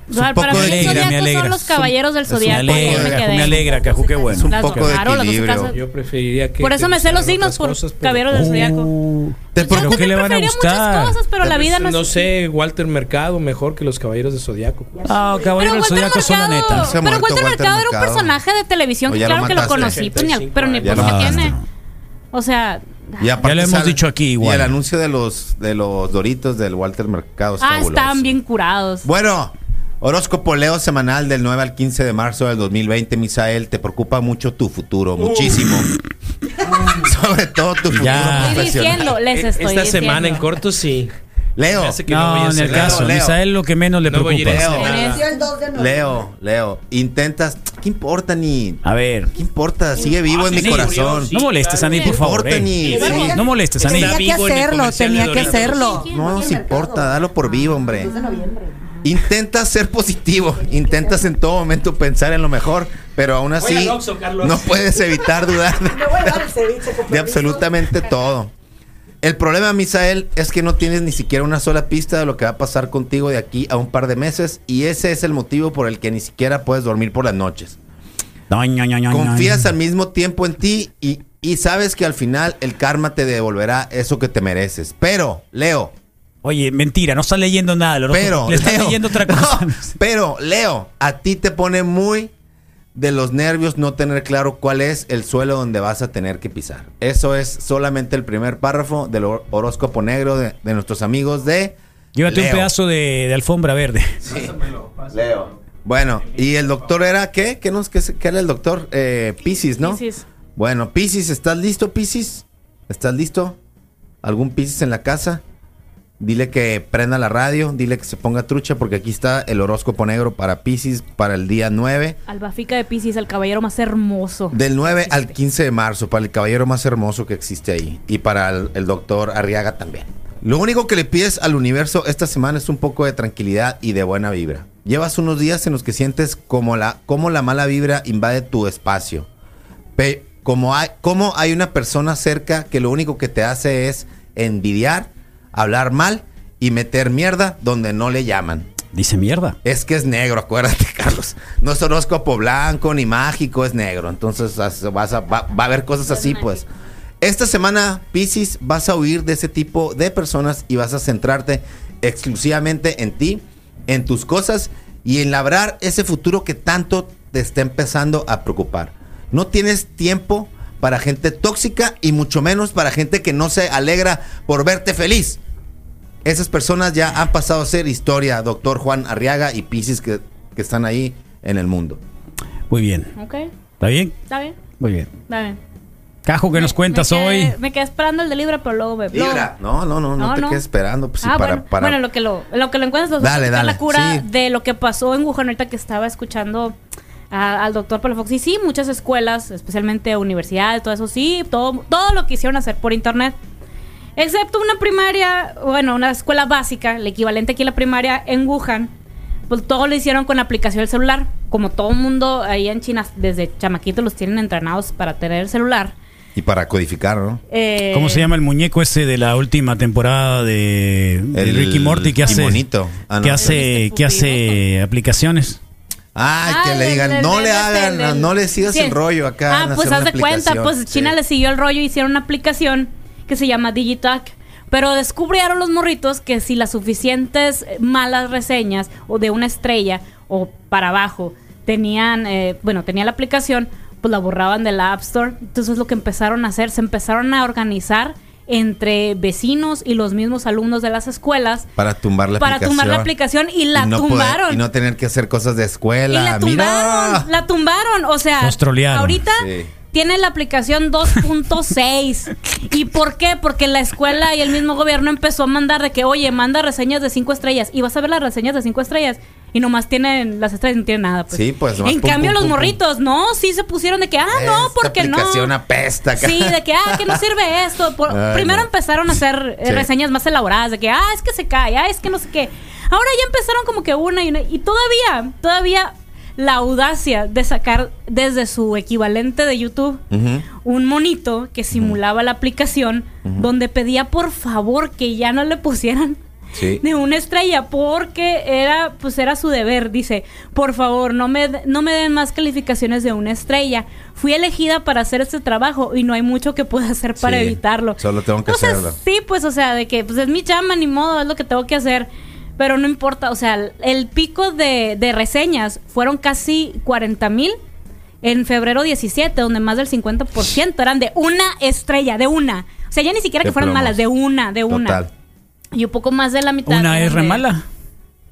Es 0.10 0.16
un 0.18 0.22
Para 0.34 0.51
poco 0.51 0.64
mí 0.64 0.72
de 0.72 0.80
alegra, 0.80 0.93
me 0.93 0.99
zodiaco 1.03 1.22
alegra. 1.24 1.41
son 1.41 1.49
los 1.51 1.64
caballeros 1.66 2.14
del 2.16 2.24
Me 2.24 2.30
zodiaco. 2.30 2.60
ahí 2.62 2.70
alegra, 2.70 3.20
me 3.28 3.28
me 3.38 3.43
alegra, 3.43 3.82
qué 3.82 4.16
bueno. 4.16 4.38
Es 4.39 4.43
un 4.43 4.51
poco 4.62 4.88
de 4.88 4.95
equilibrio. 4.95 5.74
Yo 5.76 5.91
preferiría 5.91 6.51
que. 6.51 6.62
Por 6.64 6.74
eso 6.74 6.86
te 6.86 6.89
me 6.89 6.99
sé 6.99 7.12
los 7.12 7.26
signos 7.26 7.57
por 7.57 7.70
cosas, 7.70 7.91
pero- 7.91 8.01
caballeros 8.14 8.34
del 8.34 8.45
zodiaco. 8.47 8.82
Uh, 8.82 9.34
¿Te 9.53 9.66
Pues 9.66 9.82
yo 9.82 9.89
pero 9.89 9.97
qué 9.99 10.07
le 10.07 10.16
van 10.16 10.26
a 10.26 10.28
preferiría 10.28 10.49
gustar? 10.51 10.97
muchas 10.99 11.10
cosas, 11.14 11.28
pero 11.30 11.45
la 11.45 11.57
vida 11.57 11.80
no 11.80 11.91
No 11.91 12.03
sé, 12.05 12.47
Walter 12.51 12.88
Mercado 12.88 13.39
mejor 13.39 13.76
que 13.76 13.84
los 13.86 13.99
caballeros 13.99 14.34
de 14.34 14.39
Zodiaco. 14.39 14.86
Ah, 15.10 15.34
Pero 15.38 15.43
Caballero 15.43 15.74
del 15.76 15.84
Zodiaco 15.84 16.22
son 16.22 16.39
la 16.39 16.47
neta. 16.47 16.88
Pero 16.91 17.18
Walter 17.20 17.43
Mercado 17.43 17.80
era 17.80 17.89
un 17.91 17.99
personaje 18.05 18.53
de 18.53 18.64
televisión 18.64 19.12
O 19.12 19.14
que 19.14 19.26
claro 19.26 19.45
que 19.45 19.53
lo 19.55 19.68
conocí, 19.68 20.10
pues, 20.10 20.26
pero 20.53 20.68
ni 20.68 20.82
por 20.82 20.97
lo 20.97 21.05
qué 21.05 21.14
tiene. 21.20 21.53
O 22.32 22.41
sea, 22.41 22.82
Y 23.22 23.30
aparte 23.30 23.49
Ya 23.49 23.55
lo 23.55 23.62
hemos 23.62 23.72
sale- 23.80 23.86
dicho 23.86 24.05
aquí 24.07 24.26
igual. 24.34 24.53
Y 24.53 24.55
el 24.55 24.62
anuncio 24.62 24.99
de 24.99 25.07
los, 25.07 25.60
de 25.60 25.74
los 25.74 26.12
doritos 26.12 26.57
del 26.60 26.76
Walter 26.76 27.07
Mercado 27.07 27.55
ah, 27.55 27.57
fabuloso. 27.57 27.89
estaban 27.89 28.22
bien 28.22 28.41
curados. 28.41 29.01
Bueno, 29.03 29.51
horóscopo 30.00 30.56
Leo 30.56 30.80
semanal 30.80 31.28
del 31.30 31.43
9 31.43 31.62
al 31.62 31.76
15 31.76 32.04
de 32.04 32.14
marzo 32.14 32.47
del 32.47 32.58
2020. 32.58 33.18
Misael, 33.18 33.68
te 33.70 33.80
preocupa 33.80 34.22
mucho 34.22 34.54
tu 34.54 34.70
futuro, 34.70 35.18
muchísimo. 35.18 35.78
Sobre 37.22 37.47
todo 37.47 37.74
tu 37.76 37.84
futuro 37.91 38.04
Ya. 38.04 38.39
Estoy 38.50 38.56
profesional. 38.56 38.91
diciendo, 38.97 39.20
les 39.20 39.43
estoy 39.43 39.66
Esta 39.66 39.86
semana 39.86 40.18
en 40.20 40.24
diciendo. 40.36 40.39
corto 40.39 40.72
sí. 40.72 41.10
Leo. 41.56 41.84
Hace 41.84 42.06
que 42.06 42.14
no 42.14 42.20
voy 42.32 42.39
a 42.39 42.43
No, 42.43 42.45
en 42.45 42.52
hacer 42.52 42.66
el 42.68 42.72
Leo, 42.72 42.82
caso. 42.84 43.04
Leo. 43.04 43.18
Misael 43.18 43.54
lo 43.54 43.64
que 43.64 43.76
menos 43.76 44.02
le 44.02 44.12
No 44.12 44.24
voy 44.24 44.36
a 44.36 44.39
ir 44.39 44.47
a 44.47 44.52
preocupa. 44.54 44.78
Leo. 44.78 44.84
nada. 44.93 45.08
Nació 45.10 45.28
el 45.28 45.39
2 45.39 45.50
de 45.60 45.66
noviembre. 45.68 45.84
Leo, 45.95 46.36
Leo, 46.41 46.80
intentas. 46.91 47.58
¿Qué 47.82 47.89
importa 47.89 48.36
ni? 48.36 48.76
A 48.84 48.93
ver. 48.93 49.28
¿Qué 49.28 49.41
importa? 49.41 49.97
Sigue 49.97 50.22
vivo 50.22 50.47
en 50.47 50.56
mi 50.56 50.62
sí, 50.62 50.70
corazón. 50.70 51.28
sí. 51.28 51.36
No 51.36 51.41
molestes, 51.41 51.84
Andy, 51.84 52.00
¿Qué 52.00 52.06
por 52.08 52.16
favor. 52.16 52.39
importa 52.41 52.56
eh. 52.58 52.62
ni? 52.62 52.93
Sí. 52.93 53.00
Sí. 53.02 53.28
No 53.36 53.43
molestes, 53.43 53.86
Andy. 53.86 54.00
Tenía 54.02 54.18
que 54.18 54.24
vivo 54.24 54.47
en 54.47 54.54
el 54.54 54.60
hacerlo, 54.60 54.78
comercial 54.78 55.10
de 55.12 55.18
tenía 55.18 55.34
que 55.34 55.39
Doritos. 55.39 55.56
hacerlo. 55.56 56.04
No 56.16 56.30
nos 56.32 56.52
importa, 56.52 57.04
dalo 57.06 57.34
por 57.34 57.50
vivo, 57.50 57.76
hombre. 57.76 58.06
2 58.06 58.14
de 58.14 58.22
noviembre. 58.22 58.66
Intentas 59.04 59.70
ser 59.70 59.89
positivo, 59.89 60.58
intentas 60.72 61.26
en 61.26 61.36
todo 61.36 61.60
momento 61.60 61.95
pensar 61.95 62.34
en 62.34 62.41
lo 62.41 62.50
mejor, 62.50 62.88
pero 63.16 63.36
aún 63.36 63.54
así 63.54 63.88
no 64.45 64.58
puedes 64.60 65.00
evitar 65.00 65.47
dudar 65.47 65.80
de, 65.80 65.89
ceviche 66.52 67.20
absolutamente 67.20 68.02
todo. 68.02 68.52
El 69.22 69.36
problema, 69.36 69.74
Misael, 69.74 70.30
es 70.36 70.50
que 70.50 70.64
no 70.64 70.76
tienes 70.76 71.02
ni 71.02 71.12
siquiera 71.12 71.43
una 71.43 71.60
sola 71.60 71.89
pista 71.89 72.18
de 72.20 72.26
lo 72.26 72.38
que 72.38 72.45
va 72.45 72.52
a 72.52 72.58
pasar 72.58 72.89
contigo 72.89 73.30
de 73.30 73.38
aquí 73.38 73.68
a 73.70 73.76
un 73.76 73.91
par 73.91 74.08
de 74.08 74.16
meses 74.16 74.62
y 74.66 74.84
ese 74.84 75.12
es 75.12 75.24
el 75.26 75.34
motivo 75.34 75.74
por 75.74 75.88
el 75.88 76.00
que 76.00 76.10
ni 76.10 76.22
siquiera 76.22 76.64
puedes 76.64 76.86
dormir 76.86 77.12
por 77.12 77.26
las 77.26 77.34
noches. 77.34 77.80
Confías 79.12 79.66
al 79.66 79.76
mismo 79.76 80.08
tiempo 80.08 80.45
en 80.45 80.54
ti 80.56 80.91
y, 81.02 81.20
y 81.41 81.58
sabes 81.58 81.97
que 81.97 82.06
al 82.06 82.14
final 82.14 82.56
el 82.62 82.78
karma 82.78 83.14
te 83.14 83.26
devolverá 83.26 83.89
eso 83.91 84.20
que 84.20 84.30
te 84.30 84.39
mereces. 84.39 84.95
Pero, 84.97 85.43
Leo, 85.52 85.91
Oye, 86.41 86.71
mentira, 86.71 87.15
no 87.15 87.21
estás 87.21 87.39
leyendo 87.39 87.75
nada. 87.75 87.99
Loro. 87.99 88.13
pero, 88.13 88.49
le 88.49 88.55
estás 88.55 88.73
Leo, 88.73 88.85
leyendo 88.85 89.07
otra 89.09 89.25
no, 89.27 89.35
cosa. 89.35 89.67
pero, 89.97 90.37
Leo, 90.39 90.89
a 90.99 91.19
ti 91.19 91.35
te 91.35 91.51
pone 91.51 91.83
muy 91.83 92.31
de 92.95 93.11
los 93.11 93.31
nervios 93.33 93.77
no 93.77 93.93
tener 93.93 94.23
claro 94.23 94.57
cuál 94.57 94.81
es 94.81 95.05
el 95.09 95.23
suelo 95.23 95.55
donde 95.57 95.79
vas 95.79 96.01
a 96.01 96.11
tener 96.11 96.39
que 96.39 96.49
pisar. 96.49 96.85
Eso 97.01 97.35
es 97.35 97.47
solamente 97.49 98.15
el 98.15 98.25
primer 98.25 98.59
párrafo 98.59 99.07
del 99.07 99.23
hor- 99.25 99.43
horóscopo 99.51 100.01
negro 100.01 100.37
de, 100.37 100.55
de 100.63 100.73
nuestros 100.73 101.01
amigos 101.01 101.45
de 101.45 101.75
Llévate 102.13 102.39
un 102.39 102.45
Leo. 102.45 102.55
pedazo 102.55 102.87
de, 102.87 103.25
de 103.27 103.33
alfombra 103.33 103.73
verde. 103.73 104.01
Leo. 105.13 105.59
Bueno, 105.85 106.21
y 106.37 106.55
el 106.55 106.67
doctor 106.67 107.03
era 107.03 107.31
qué? 107.31 107.59
¿Qué, 107.59 107.71
nos, 107.71 107.89
qué 107.89 108.01
era 108.27 108.39
el 108.39 108.47
doctor? 108.47 108.87
Eh, 108.91 109.33
Piscis, 109.43 109.79
¿no? 109.79 109.91
Piscis. 109.91 110.25
Bueno, 110.55 110.91
Piscis, 110.91 111.29
¿estás 111.29 111.57
listo, 111.57 111.93
Piscis? 111.93 112.45
¿Estás 112.89 113.13
listo? 113.13 113.57
¿Algún 114.21 114.49
Piscis 114.51 114.81
en 114.81 114.89
la 114.89 115.03
casa? 115.03 115.41
Dile 116.22 116.49
que 116.49 116.86
prenda 116.91 117.17
la 117.17 117.30
radio, 117.30 117.72
dile 117.74 117.97
que 117.97 118.03
se 118.03 118.17
ponga 118.17 118.43
trucha 118.43 118.76
porque 118.76 118.97
aquí 118.97 119.09
está 119.09 119.39
el 119.41 119.61
horóscopo 119.61 120.05
negro 120.05 120.34
para 120.36 120.63
Piscis 120.63 121.01
para 121.15 121.36
el 121.36 121.47
día 121.47 121.70
9. 121.70 122.17
Albafica 122.28 122.76
de 122.76 122.84
Pisces, 122.84 123.15
el 123.15 123.26
caballero 123.26 123.61
más 123.61 123.80
hermoso. 123.80 124.51
Del 124.53 124.76
9 124.76 125.07
al 125.11 125.30
15 125.30 125.63
de 125.63 125.72
marzo, 125.72 126.09
para 126.09 126.26
el 126.26 126.30
caballero 126.32 126.65
más 126.65 126.86
hermoso 126.86 127.26
que 127.26 127.34
existe 127.36 127.72
ahí. 127.72 128.01
Y 128.07 128.17
para 128.17 128.49
el, 128.49 128.70
el 128.74 128.86
doctor 128.86 129.32
Arriaga 129.34 129.78
también. 129.78 130.05
Lo 130.41 130.57
único 130.57 130.88
que 130.88 130.97
le 130.97 131.05
pides 131.05 131.39
al 131.41 131.55
universo 131.55 132.05
esta 132.05 132.28
semana 132.28 132.57
es 132.57 132.67
un 132.67 132.78
poco 132.78 133.05
de 133.05 133.13
tranquilidad 133.13 133.78
y 133.82 133.93
de 133.93 134.03
buena 134.03 134.30
vibra. 134.30 134.65
Llevas 134.84 135.17
unos 135.20 135.39
días 135.39 135.67
en 135.67 135.74
los 135.74 135.84
que 135.84 135.93
sientes 135.93 136.36
como 136.36 136.76
la, 136.76 136.97
como 137.05 137.30
la 137.30 137.41
mala 137.41 137.65
vibra 137.65 138.01
invade 138.05 138.41
tu 138.41 138.67
espacio. 138.67 139.26
Pe- 139.95 140.26
como, 140.43 140.76
hay, 140.76 140.89
como 140.99 141.32
hay 141.38 141.53
una 141.53 141.72
persona 141.72 142.15
cerca 142.17 142.63
que 142.65 142.80
lo 142.82 142.89
único 142.89 143.17
que 143.17 143.28
te 143.30 143.43
hace 143.43 143.88
es 143.88 144.05
envidiar, 144.36 145.09
hablar 145.52 145.91
mal 145.91 146.24
y 146.60 146.72
meter 146.72 147.10
mierda 147.10 147.58
donde 147.62 147.93
no 147.93 148.10
le 148.10 148.26
llaman. 148.26 148.66
Dice 148.91 149.18
mierda. 149.18 149.58
Es 149.64 149.86
que 149.86 149.95
es 149.95 150.06
negro, 150.06 150.39
acuérdate, 150.41 150.86
Carlos. 150.97 151.36
No 151.62 151.72
es 151.72 151.82
horóscopo 151.82 152.38
blanco 152.38 152.93
ni 152.93 153.06
mágico, 153.06 153.64
es 153.66 153.74
negro. 153.74 154.10
Entonces 154.10 154.58
as- 154.60 154.91
vas 154.91 155.14
a- 155.14 155.20
va, 155.22 155.41
va 155.58 155.64
a 155.64 155.68
haber 155.68 155.86
cosas 155.86 156.10
así, 156.12 156.34
pues. 156.36 156.66
Esta 157.22 157.45
semana, 157.45 158.02
Pisces, 158.14 158.58
vas 158.62 158.88
a 158.89 158.95
huir 158.95 159.24
de 159.26 159.34
ese 159.34 159.50
tipo 159.50 159.93
de 159.93 160.10
personas 160.10 160.66
y 160.70 160.78
vas 160.78 160.93
a 160.93 161.00
centrarte 161.00 161.62
exclusivamente 162.02 163.04
en 163.04 163.12
ti, 163.12 163.41
en 163.88 164.06
tus 164.06 164.26
cosas 164.26 164.70
y 165.04 165.22
en 165.22 165.32
labrar 165.32 165.78
ese 165.82 166.04
futuro 166.04 166.43
que 166.43 166.54
tanto 166.54 167.10
te 167.32 167.39
está 167.39 167.62
empezando 167.62 168.26
a 168.28 168.43
preocupar. 168.43 168.91
No 169.32 169.47
tienes 169.47 169.86
tiempo 169.86 170.50
para 170.80 170.99
gente 170.99 171.32
tóxica 171.32 171.95
y 172.01 172.11
mucho 172.11 172.41
menos 172.41 172.71
para 172.71 172.91
gente 172.91 173.21
que 173.21 173.34
no 173.34 173.49
se 173.49 173.69
alegra 173.69 174.21
por 174.45 174.63
verte 174.63 174.93
feliz. 174.93 175.39
Esas 176.23 176.49
personas 176.49 176.93
ya 176.93 177.21
han 177.21 177.32
pasado 177.32 177.61
a 177.61 177.65
ser 177.65 177.88
historia, 177.88 178.41
doctor 178.41 178.77
Juan 178.77 179.05
Arriaga 179.07 179.53
y 179.53 179.61
Pisces 179.61 180.01
que, 180.01 180.19
que 180.55 180.61
están 180.61 180.86
ahí 180.86 181.13
en 181.43 181.57
el 181.57 181.67
mundo. 181.67 181.97
Muy 182.69 182.82
bien. 182.82 183.07
Ok, 183.19 183.34
¿Está 183.73 183.88
bien? 183.88 184.13
está 184.23 184.39
bien, 184.39 184.55
Muy 184.80 184.91
bien. 184.91 185.07
está 185.23 185.41
bien. 185.41 185.57
Cajo, 186.23 186.51
¿qué 186.51 186.61
nos 186.61 186.73
cuentas 186.73 187.09
me 187.11 187.17
quedé- 187.17 187.27
hoy? 187.27 187.53
Me 187.59 187.71
quedé 187.71 187.84
esperando 187.86 188.21
el 188.21 188.30
de 188.30 188.36
Libra, 188.36 188.61
pero 188.61 188.75
luego 188.75 188.97
me. 188.97 189.09
luego- 189.09 189.25
Libra. 189.30 189.57
No, 189.61 189.86
no, 189.86 189.99
no, 189.99 190.15
no, 190.15 190.27
No, 190.27 190.34
te 190.36 190.41
no. 190.41 190.49
quedes 190.49 190.63
esperando. 190.63 191.09
Pues, 191.09 191.25
ah, 191.25 191.38
para, 191.38 191.55
bueno, 191.55 191.65
para- 191.69 191.88
bueno, 191.88 191.99
lo 191.99 192.11
que 192.11 192.19
lo, 192.19 192.43
lo 192.53 192.69
que 192.69 192.77
lo 192.77 192.86
encuentras 192.86 193.09
los 193.09 193.23
Dale, 193.23 193.49
dale, 193.49 193.65
la 193.65 193.77
cura 193.77 194.19
sí. 194.19 194.27
de 194.30 194.49
lo 194.51 194.61
que 194.61 194.73
pasó 194.75 195.15
en 195.15 195.23
Wuhan 195.23 195.47
ahorita 195.47 195.67
que 195.69 195.77
estaba 195.77 196.05
escuchando 196.05 196.75
a- 197.32 197.63
al 197.65 197.73
doctor 197.73 198.01
Palafox. 198.01 198.32
Y 198.32 198.39
sí, 198.39 198.57
muchas 198.63 198.88
escuelas, 198.88 199.51
especialmente 199.51 200.15
universidades, 200.17 200.82
todo 200.84 200.93
eso, 200.93 201.07
sí, 201.07 201.43
todo, 201.49 201.86
todo 201.89 202.13
lo 202.13 202.25
quisieron 202.27 202.55
hacer 202.57 202.75
por 202.75 202.93
internet. 202.93 203.34
Excepto 204.15 204.59
una 204.59 204.77
primaria, 204.80 205.55
bueno, 205.63 205.95
una 205.95 206.11
escuela 206.11 206.45
básica, 206.45 206.97
el 206.97 207.07
equivalente 207.07 207.53
aquí 207.53 207.61
a 207.63 207.65
la 207.65 207.75
primaria 207.75 208.21
en 208.25 208.47
Wuhan, 208.47 208.89
pues 209.47 209.65
todo 209.65 209.88
lo 209.88 209.95
hicieron 209.95 210.25
con 210.25 210.36
la 210.38 210.43
aplicación 210.43 210.82
del 210.82 210.89
celular. 210.89 211.27
Como 211.49 211.69
todo 211.71 211.91
el 211.91 211.95
mundo 211.97 212.43
ahí 212.43 212.67
en 212.67 212.82
China, 212.82 213.05
desde 213.15 213.49
chamaquitos 213.57 214.03
los 214.03 214.13
tienen 214.15 214.38
entrenados 214.38 214.91
para 214.91 215.17
tener 215.17 215.41
el 215.41 215.49
celular. 215.49 215.93
Y 216.36 216.41
para 216.43 216.67
codificar, 216.67 217.17
¿no? 217.17 217.39
Eh, 217.51 217.91
¿Cómo 217.95 218.07
se 218.09 218.19
llama 218.19 218.36
el 218.36 218.41
muñeco 218.41 218.82
ese 218.82 219.05
de 219.05 219.17
la 219.17 219.36
última 219.36 219.77
temporada 219.77 220.43
de, 220.43 221.21
de 221.23 221.41
El 221.41 221.55
Ricky 221.55 221.80
Morty 221.80 222.13
que 222.13 222.23
hace. 222.23 222.43
Ah, 223.07 223.17
no. 223.17 223.21
que 223.23 223.32
hace 223.32 223.86
¿El 223.86 223.93
que 223.93 224.05
hace 224.05 224.82
aplicaciones? 224.82 225.59
Ay, 226.14 226.53
Ah, 226.55 226.62
que 226.66 226.76
le 226.76 226.89
digan, 226.89 227.22
no 227.22 227.39
le 227.39 227.51
hagan, 227.51 228.20
no 228.20 228.34
le 228.34 228.47
sigas 228.47 228.74
sí. 228.74 228.80
el 228.80 228.91
rollo 228.91 229.28
acá. 229.28 229.64
Ah, 229.64 229.72
pues 229.76 229.91
haz 229.91 230.03
de 230.05 230.14
cuenta, 230.14 230.62
pues 230.64 230.86
China 230.86 231.12
Sí. 231.12 231.16
le 231.18 231.24
siguió 231.24 231.49
el 231.49 231.57
rollo 231.57 231.80
y 231.80 231.86
hicieron 231.86 232.12
una 232.12 232.22
aplicación 232.22 232.89
que 233.28 233.36
se 233.36 233.47
llama 233.47 233.72
Digitalk. 233.72 234.24
Pero 234.70 234.93
descubrieron 234.93 235.57
los 235.60 235.70
morritos 235.70 236.22
que 236.22 236.39
si 236.41 236.55
las 236.55 236.72
suficientes 236.72 237.64
eh, 237.64 237.78
malas 237.80 238.30
reseñas 238.30 238.89
o 239.07 239.18
de 239.18 239.32
una 239.32 239.45
estrella 239.47 240.01
o 240.28 240.49
para 240.70 240.89
abajo 240.89 241.34
tenían, 241.66 242.28
eh, 242.28 242.55
bueno, 242.62 242.84
tenía 242.84 243.03
la 243.05 243.12
aplicación, 243.12 243.68
pues 244.01 244.12
la 244.12 244.20
borraban 244.20 244.64
de 244.64 244.72
la 244.72 244.93
App 244.93 245.01
Store. 245.01 245.34
Entonces 245.41 245.78
lo 245.78 245.88
que 245.88 245.95
empezaron 245.95 246.45
a 246.45 246.49
hacer, 246.49 246.70
se 246.70 246.82
empezaron 246.82 247.34
a 247.34 247.43
organizar 247.43 248.14
entre 248.52 249.14
vecinos 249.16 249.84
y 249.86 249.93
los 249.93 250.14
mismos 250.14 250.45
alumnos 250.47 250.82
de 250.82 250.89
las 250.89 251.08
escuelas 251.08 251.68
Para 251.76 251.93
tumbar 251.93 252.30
la 252.30 252.39
para 252.39 252.56
aplicación. 252.56 252.72
tumbar 252.78 252.88
la 252.88 252.95
aplicación 253.02 253.47
y 253.50 253.66
la 253.66 253.86
no 253.86 253.97
poder- 254.00 254.10
tumbaron. 254.10 254.54
y 254.54 254.58
no 254.58 254.72
tener 254.72 254.97
que 254.97 255.06
hacer 255.06 255.28
cosas 255.30 255.56
de 255.56 255.64
Y 255.64 255.66
escuela. 255.66 256.24
la 256.24 256.39
tumbaron, 256.39 257.12
Mira. 257.24 257.26
la 257.30 257.45
tumbaron. 257.47 258.06
O 258.06 258.18
sea, 258.18 258.41
ahorita 258.97 259.32
Sí. 259.45 259.66
tiene 259.91 260.18
la 260.18 260.28
aplicación 260.28 260.91
2.6. 260.91 262.36
¿Y 262.72 262.86
por 262.86 263.18
qué? 263.18 263.38
Porque 263.41 263.68
la 263.68 263.80
escuela 263.80 264.36
y 264.36 264.41
el 264.41 264.50
mismo 264.50 264.76
gobierno 264.76 265.10
empezó 265.10 265.43
a 265.43 265.47
mandar 265.47 265.82
de 265.82 265.91
que, 265.91 266.04
oye, 266.04 266.32
manda 266.32 266.62
reseñas 266.62 267.02
de 267.02 267.10
5 267.10 267.32
estrellas. 267.34 267.70
Y 267.72 267.82
vas 267.82 267.95
a 267.97 268.02
ver 268.02 268.10
las 268.10 268.20
reseñas 268.22 268.56
de 268.56 268.62
5 268.62 268.82
estrellas. 268.82 269.18
Y 269.54 269.60
nomás 269.60 269.88
tienen 269.89 270.39
las 270.39 270.54
estrellas, 270.54 270.78
no 270.78 270.84
tienen 270.86 271.02
nada. 271.04 271.24
Pues. 271.26 271.38
Sí, 271.38 271.52
pues, 271.54 271.80
En 271.80 272.02
pum, 272.02 272.12
pum, 272.12 272.24
los 272.32 272.41
pum, 272.43 272.50
morritos, 272.50 273.00
no, 273.00 273.34
sí 273.34 273.54
se 273.54 273.64
pusieron 273.64 274.00
de 274.00 274.10
que, 274.10 274.18
ah, 274.20 274.28
no, 274.45 274.70
porque 274.80 275.04
no. 275.06 275.18
apesta 275.54 276.12
acá. 276.12 276.28
Sí, 276.28 276.43
de 276.43 276.64
que, 276.64 276.74
ah, 276.74 276.95
que 276.97 277.06
no 277.06 277.18
sirve 277.18 277.66
esto. 277.66 277.95
Por- 277.97 278.16
Ay, 278.16 278.34
primero 278.36 278.60
no. 278.60 278.66
empezaron 278.66 279.10
a 279.10 279.14
hacer 279.14 279.58
eh, 279.60 279.66
Sí. 279.68 279.72
reseñas 279.72 280.12
más 280.12 280.26
elaboradas, 280.28 280.72
de 280.72 280.80
que, 280.80 280.89
ah, 280.89 281.02
es 281.16 281.22
que 281.22 281.32
se 281.34 281.47
cae, 281.47 281.78
ah, 281.78 281.88
es 281.88 282.00
que 282.00 282.10
no 282.10 282.20
sé 282.20 282.30
qué. 282.30 282.50
Ahora 282.91 283.10
ya 283.20 283.26
empezaron 283.26 283.66
como 283.66 283.84
que 283.84 283.95
una 283.95 284.24
y 284.24 284.30
una. 284.30 284.41
Y 284.41 284.60
todavía, 284.60 285.32
todavía 285.41 285.93
la 286.38 286.54
audacia 286.54 287.28
de 287.28 287.43
sacar 287.43 287.89
desde 288.08 288.45
su 288.45 288.78
equivalente 288.78 289.45
de 289.45 289.58
YouTube 289.58 290.00
un 290.64 290.86
monito 290.86 291.50
que 291.54 291.64
simulaba 291.66 292.24
la 292.24 292.32
aplicación 292.32 293.04
donde 293.26 293.68
pedía 293.68 294.06
por 294.06 294.32
favor 294.32 294.91
que 294.91 295.18
ya 295.18 295.34
no 295.34 295.43
le 295.43 295.58
pusieran 295.58 296.16
Sí. 296.52 296.80
de 296.82 296.95
una 296.95 297.16
estrella 297.16 297.68
porque 297.68 298.41
era 298.45 298.93
pues 299.00 299.18
era 299.20 299.36
su 299.36 299.50
deber 299.50 299.91
dice 299.91 300.24
por 300.54 300.74
favor 300.74 301.14
no 301.14 301.28
me 301.28 301.47
no 301.66 301.82
me 301.84 301.91
den 301.93 302.12
más 302.12 302.32
calificaciones 302.32 303.04
de 303.04 303.14
una 303.14 303.32
estrella 303.32 303.86
fui 304.16 304.34
elegida 304.34 304.84
para 304.84 305.02
hacer 305.02 305.22
este 305.22 305.39
trabajo 305.41 305.95
y 305.95 306.04
no 306.04 306.14
hay 306.14 306.22
mucho 306.24 306.56
que 306.56 306.66
pueda 306.66 306.89
hacer 306.89 307.14
para 307.16 307.38
Sí, 307.38 307.43
evitarlo 307.45 307.95
solo 308.00 308.24
tengo 308.24 308.43
que 308.43 308.52
hacerlo. 308.52 308.91
sí 309.06 309.20
pues 309.28 309.43
o 309.45 309.52
sea 309.52 309.76
de 309.76 309.88
que 309.88 310.04
pues 310.04 310.18
es 310.18 310.28
mi 310.28 310.41
chamba 310.41 310.76
ni 310.76 310.88
modo 310.88 311.22
es 311.22 311.28
lo 311.28 311.36
que 311.36 311.43
tengo 311.43 311.68
que 311.68 311.76
hacer 311.76 312.08
pero 312.58 312.78
no 312.78 312.88
importa 312.88 313.30
o 313.32 313.36
sea 313.36 313.54
el- 313.56 313.72
el 313.84 314.08
pico 314.08 314.52
de, 314.52 314.97
de 315.00 315.12
reseñas 315.12 315.80
fueron 315.88 316.18
casi 316.18 316.74
40 316.84 317.30
mil 317.30 317.52
en 318.22 318.45
febrero 318.45 318.82
17 318.84 319.39
donde 319.39 319.60
más 319.60 319.78
del 319.78 319.88
50% 319.88 320.74
eran 320.82 321.00
de 321.00 321.12
una 321.16 321.43
estrella 321.62 322.18
de 322.18 322.28
una 322.28 322.66
o 322.89 322.91
sea 322.91 323.04
ya 323.04 323.14
ni 323.14 323.22
siquiera 323.22 323.45
que 323.45 323.52
fueran 323.52 323.70
plomos. 323.70 323.84
malas 323.84 323.97
de 323.97 324.08
una 324.08 324.52
de 324.52 324.64
una 324.64 324.86
Total. 325.04 325.12
Y 325.72 325.86
un 325.86 325.91
poco 325.91 326.11
más 326.11 326.32
de 326.34 326.41
la 326.41 326.51
mitad. 326.51 326.80
Una 326.80 326.99
es 327.01 327.11
re 327.13 327.22
de- 327.24 327.28
mala. 327.28 327.63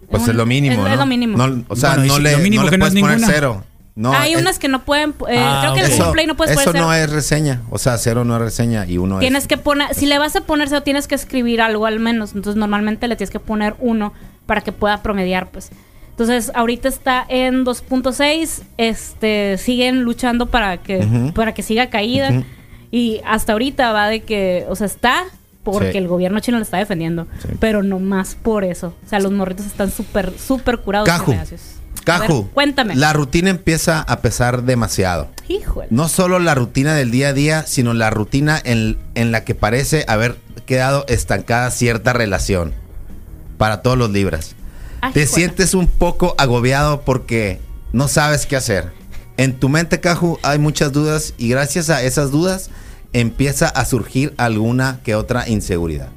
Pues 0.10 0.24
Un- 0.24 0.30
es 0.30 0.36
lo 0.36 0.46
mínimo. 0.46 0.74
es- 0.74 0.80
¿no? 0.80 0.88
es 0.88 0.98
lo 0.98 1.06
mínimo. 1.06 1.38
No, 1.38 1.64
o 1.68 1.76
sea, 1.76 1.96
Bueno, 1.96 2.06
no 2.06 2.16
si- 2.16 2.22
le, 2.22 2.32
lo 2.34 2.38
mínimo 2.40 2.62
no 2.64 2.66
le 2.66 2.72
que 2.72 2.78
no 2.78 2.86
es 2.86 2.92
puedes 2.92 3.02
poner 3.04 3.18
ninguna. 3.18 3.34
cero. 3.34 3.64
No, 3.96 4.14
Hay 4.14 4.34
es- 4.34 4.42
unas 4.42 4.60
que 4.60 4.68
no 4.68 4.84
pueden, 4.86 5.10
eh, 5.28 5.38
Ah, 5.40 5.60
creo 5.64 5.74
que 5.74 5.82
el. 5.92 5.98
Google 5.98 6.12
Play 6.14 6.28
no 6.28 6.36
puedes 6.38 6.54
eso 6.56 6.66
poner 6.66 6.82
no 6.84 6.92
cero. 6.92 7.04
es 7.06 7.10
reseña. 7.10 7.62
O 7.72 7.78
sea, 7.80 7.98
cero 7.98 8.24
no 8.24 8.36
es 8.36 8.42
reseña 8.42 8.86
y 8.86 9.00
uno 9.00 9.18
Tienes 9.20 9.44
es. 9.44 9.48
que 9.48 9.58
poner, 9.58 9.94
si 9.96 10.06
le 10.06 10.20
vas 10.20 10.36
a 10.36 10.42
poner 10.42 10.70
cero, 10.70 10.84
tienes 10.84 11.08
que 11.08 11.16
escribir 11.16 11.62
algo 11.62 11.86
al 11.88 12.00
menos. 12.00 12.36
Entonces, 12.36 12.58
normalmente 12.60 13.08
le 13.08 13.16
tienes 13.16 13.32
que 13.32 13.40
poner 13.40 13.76
uno 13.80 14.14
para 14.46 14.62
que 14.62 14.72
pueda 14.72 15.02
promediar, 15.02 15.50
pues. 15.50 15.72
Entonces, 16.12 16.52
ahorita 16.56 16.88
está 16.88 17.26
en 17.28 17.64
2.6. 17.64 18.62
Este, 18.78 19.58
siguen 19.58 20.02
luchando 20.04 20.46
para 20.46 20.78
que, 20.78 21.32
para 21.36 21.54
que 21.54 21.64
siga 21.64 21.90
caída. 21.90 22.44
Y 22.92 23.20
hasta 23.26 23.54
ahorita 23.54 23.92
va 23.92 24.08
de 24.08 24.22
que, 24.22 24.66
o 24.70 24.76
sea, 24.76 24.86
está 24.88 25.24
porque 25.72 25.92
Sí. 25.92 25.98
el 25.98 26.08
gobierno 26.08 26.40
chino 26.40 26.58
lo 26.58 26.64
está 26.64 26.78
defendiendo. 26.78 27.28
Sí. 27.42 27.50
Pero 27.60 27.84
no 27.84 28.00
más 28.00 28.36
por 28.36 28.64
eso. 28.64 28.94
O 29.06 29.10
sea, 29.10 29.20
los 29.20 29.32
morritos 29.32 29.66
están 29.66 29.92
súper, 29.92 30.34
súper 30.38 30.80
curados. 30.80 31.08
Caju. 31.08 31.32
ver, 31.32 31.46
Caju, 32.04 32.50
cuéntame. 32.54 32.96
la 32.96 33.12
rutina 33.14 33.50
empieza 33.50 34.02
a 34.02 34.20
pesar 34.22 34.64
demasiado. 34.64 35.28
Híjole. 35.48 35.88
No 35.90 36.08
solo 36.08 36.40
la 36.40 36.56
rutina 36.56 36.94
del 36.96 37.12
día 37.12 37.30
a 37.30 37.34
día, 37.34 37.64
sino 37.68 37.94
la 37.94 38.10
rutina 38.10 38.60
en, 38.64 38.98
en 39.16 39.32
la 39.32 39.44
que 39.44 39.56
parece 39.56 40.06
haber 40.08 40.38
quedado 40.66 41.06
estancada 41.08 41.70
cierta 41.72 42.14
relación 42.14 42.74
para 43.58 43.82
todos 43.82 43.98
los 43.98 44.10
libras. 44.12 44.56
Ay, 45.02 45.14
Te 45.14 45.28
sientes 45.28 45.74
un 45.74 45.88
poco 45.88 46.34
agobiado 46.38 47.02
porque 47.02 47.60
no 47.94 48.08
sabes 48.08 48.46
qué 48.46 48.56
hacer. 48.56 48.92
En 49.38 49.60
tu 49.60 49.70
mente, 49.70 50.00
Caju, 50.00 50.40
hay 50.44 50.60
muchas 50.60 50.92
dudas 50.92 51.34
y 51.38 51.50
gracias 51.50 51.90
a 51.90 52.02
esas 52.04 52.32
dudas 52.32 52.70
empieza 53.14 53.68
a 53.68 53.86
surgir 53.86 54.34
alguna 54.38 55.00
que 55.04 55.16
otra 55.16 55.48
inseguridad. 55.48 56.10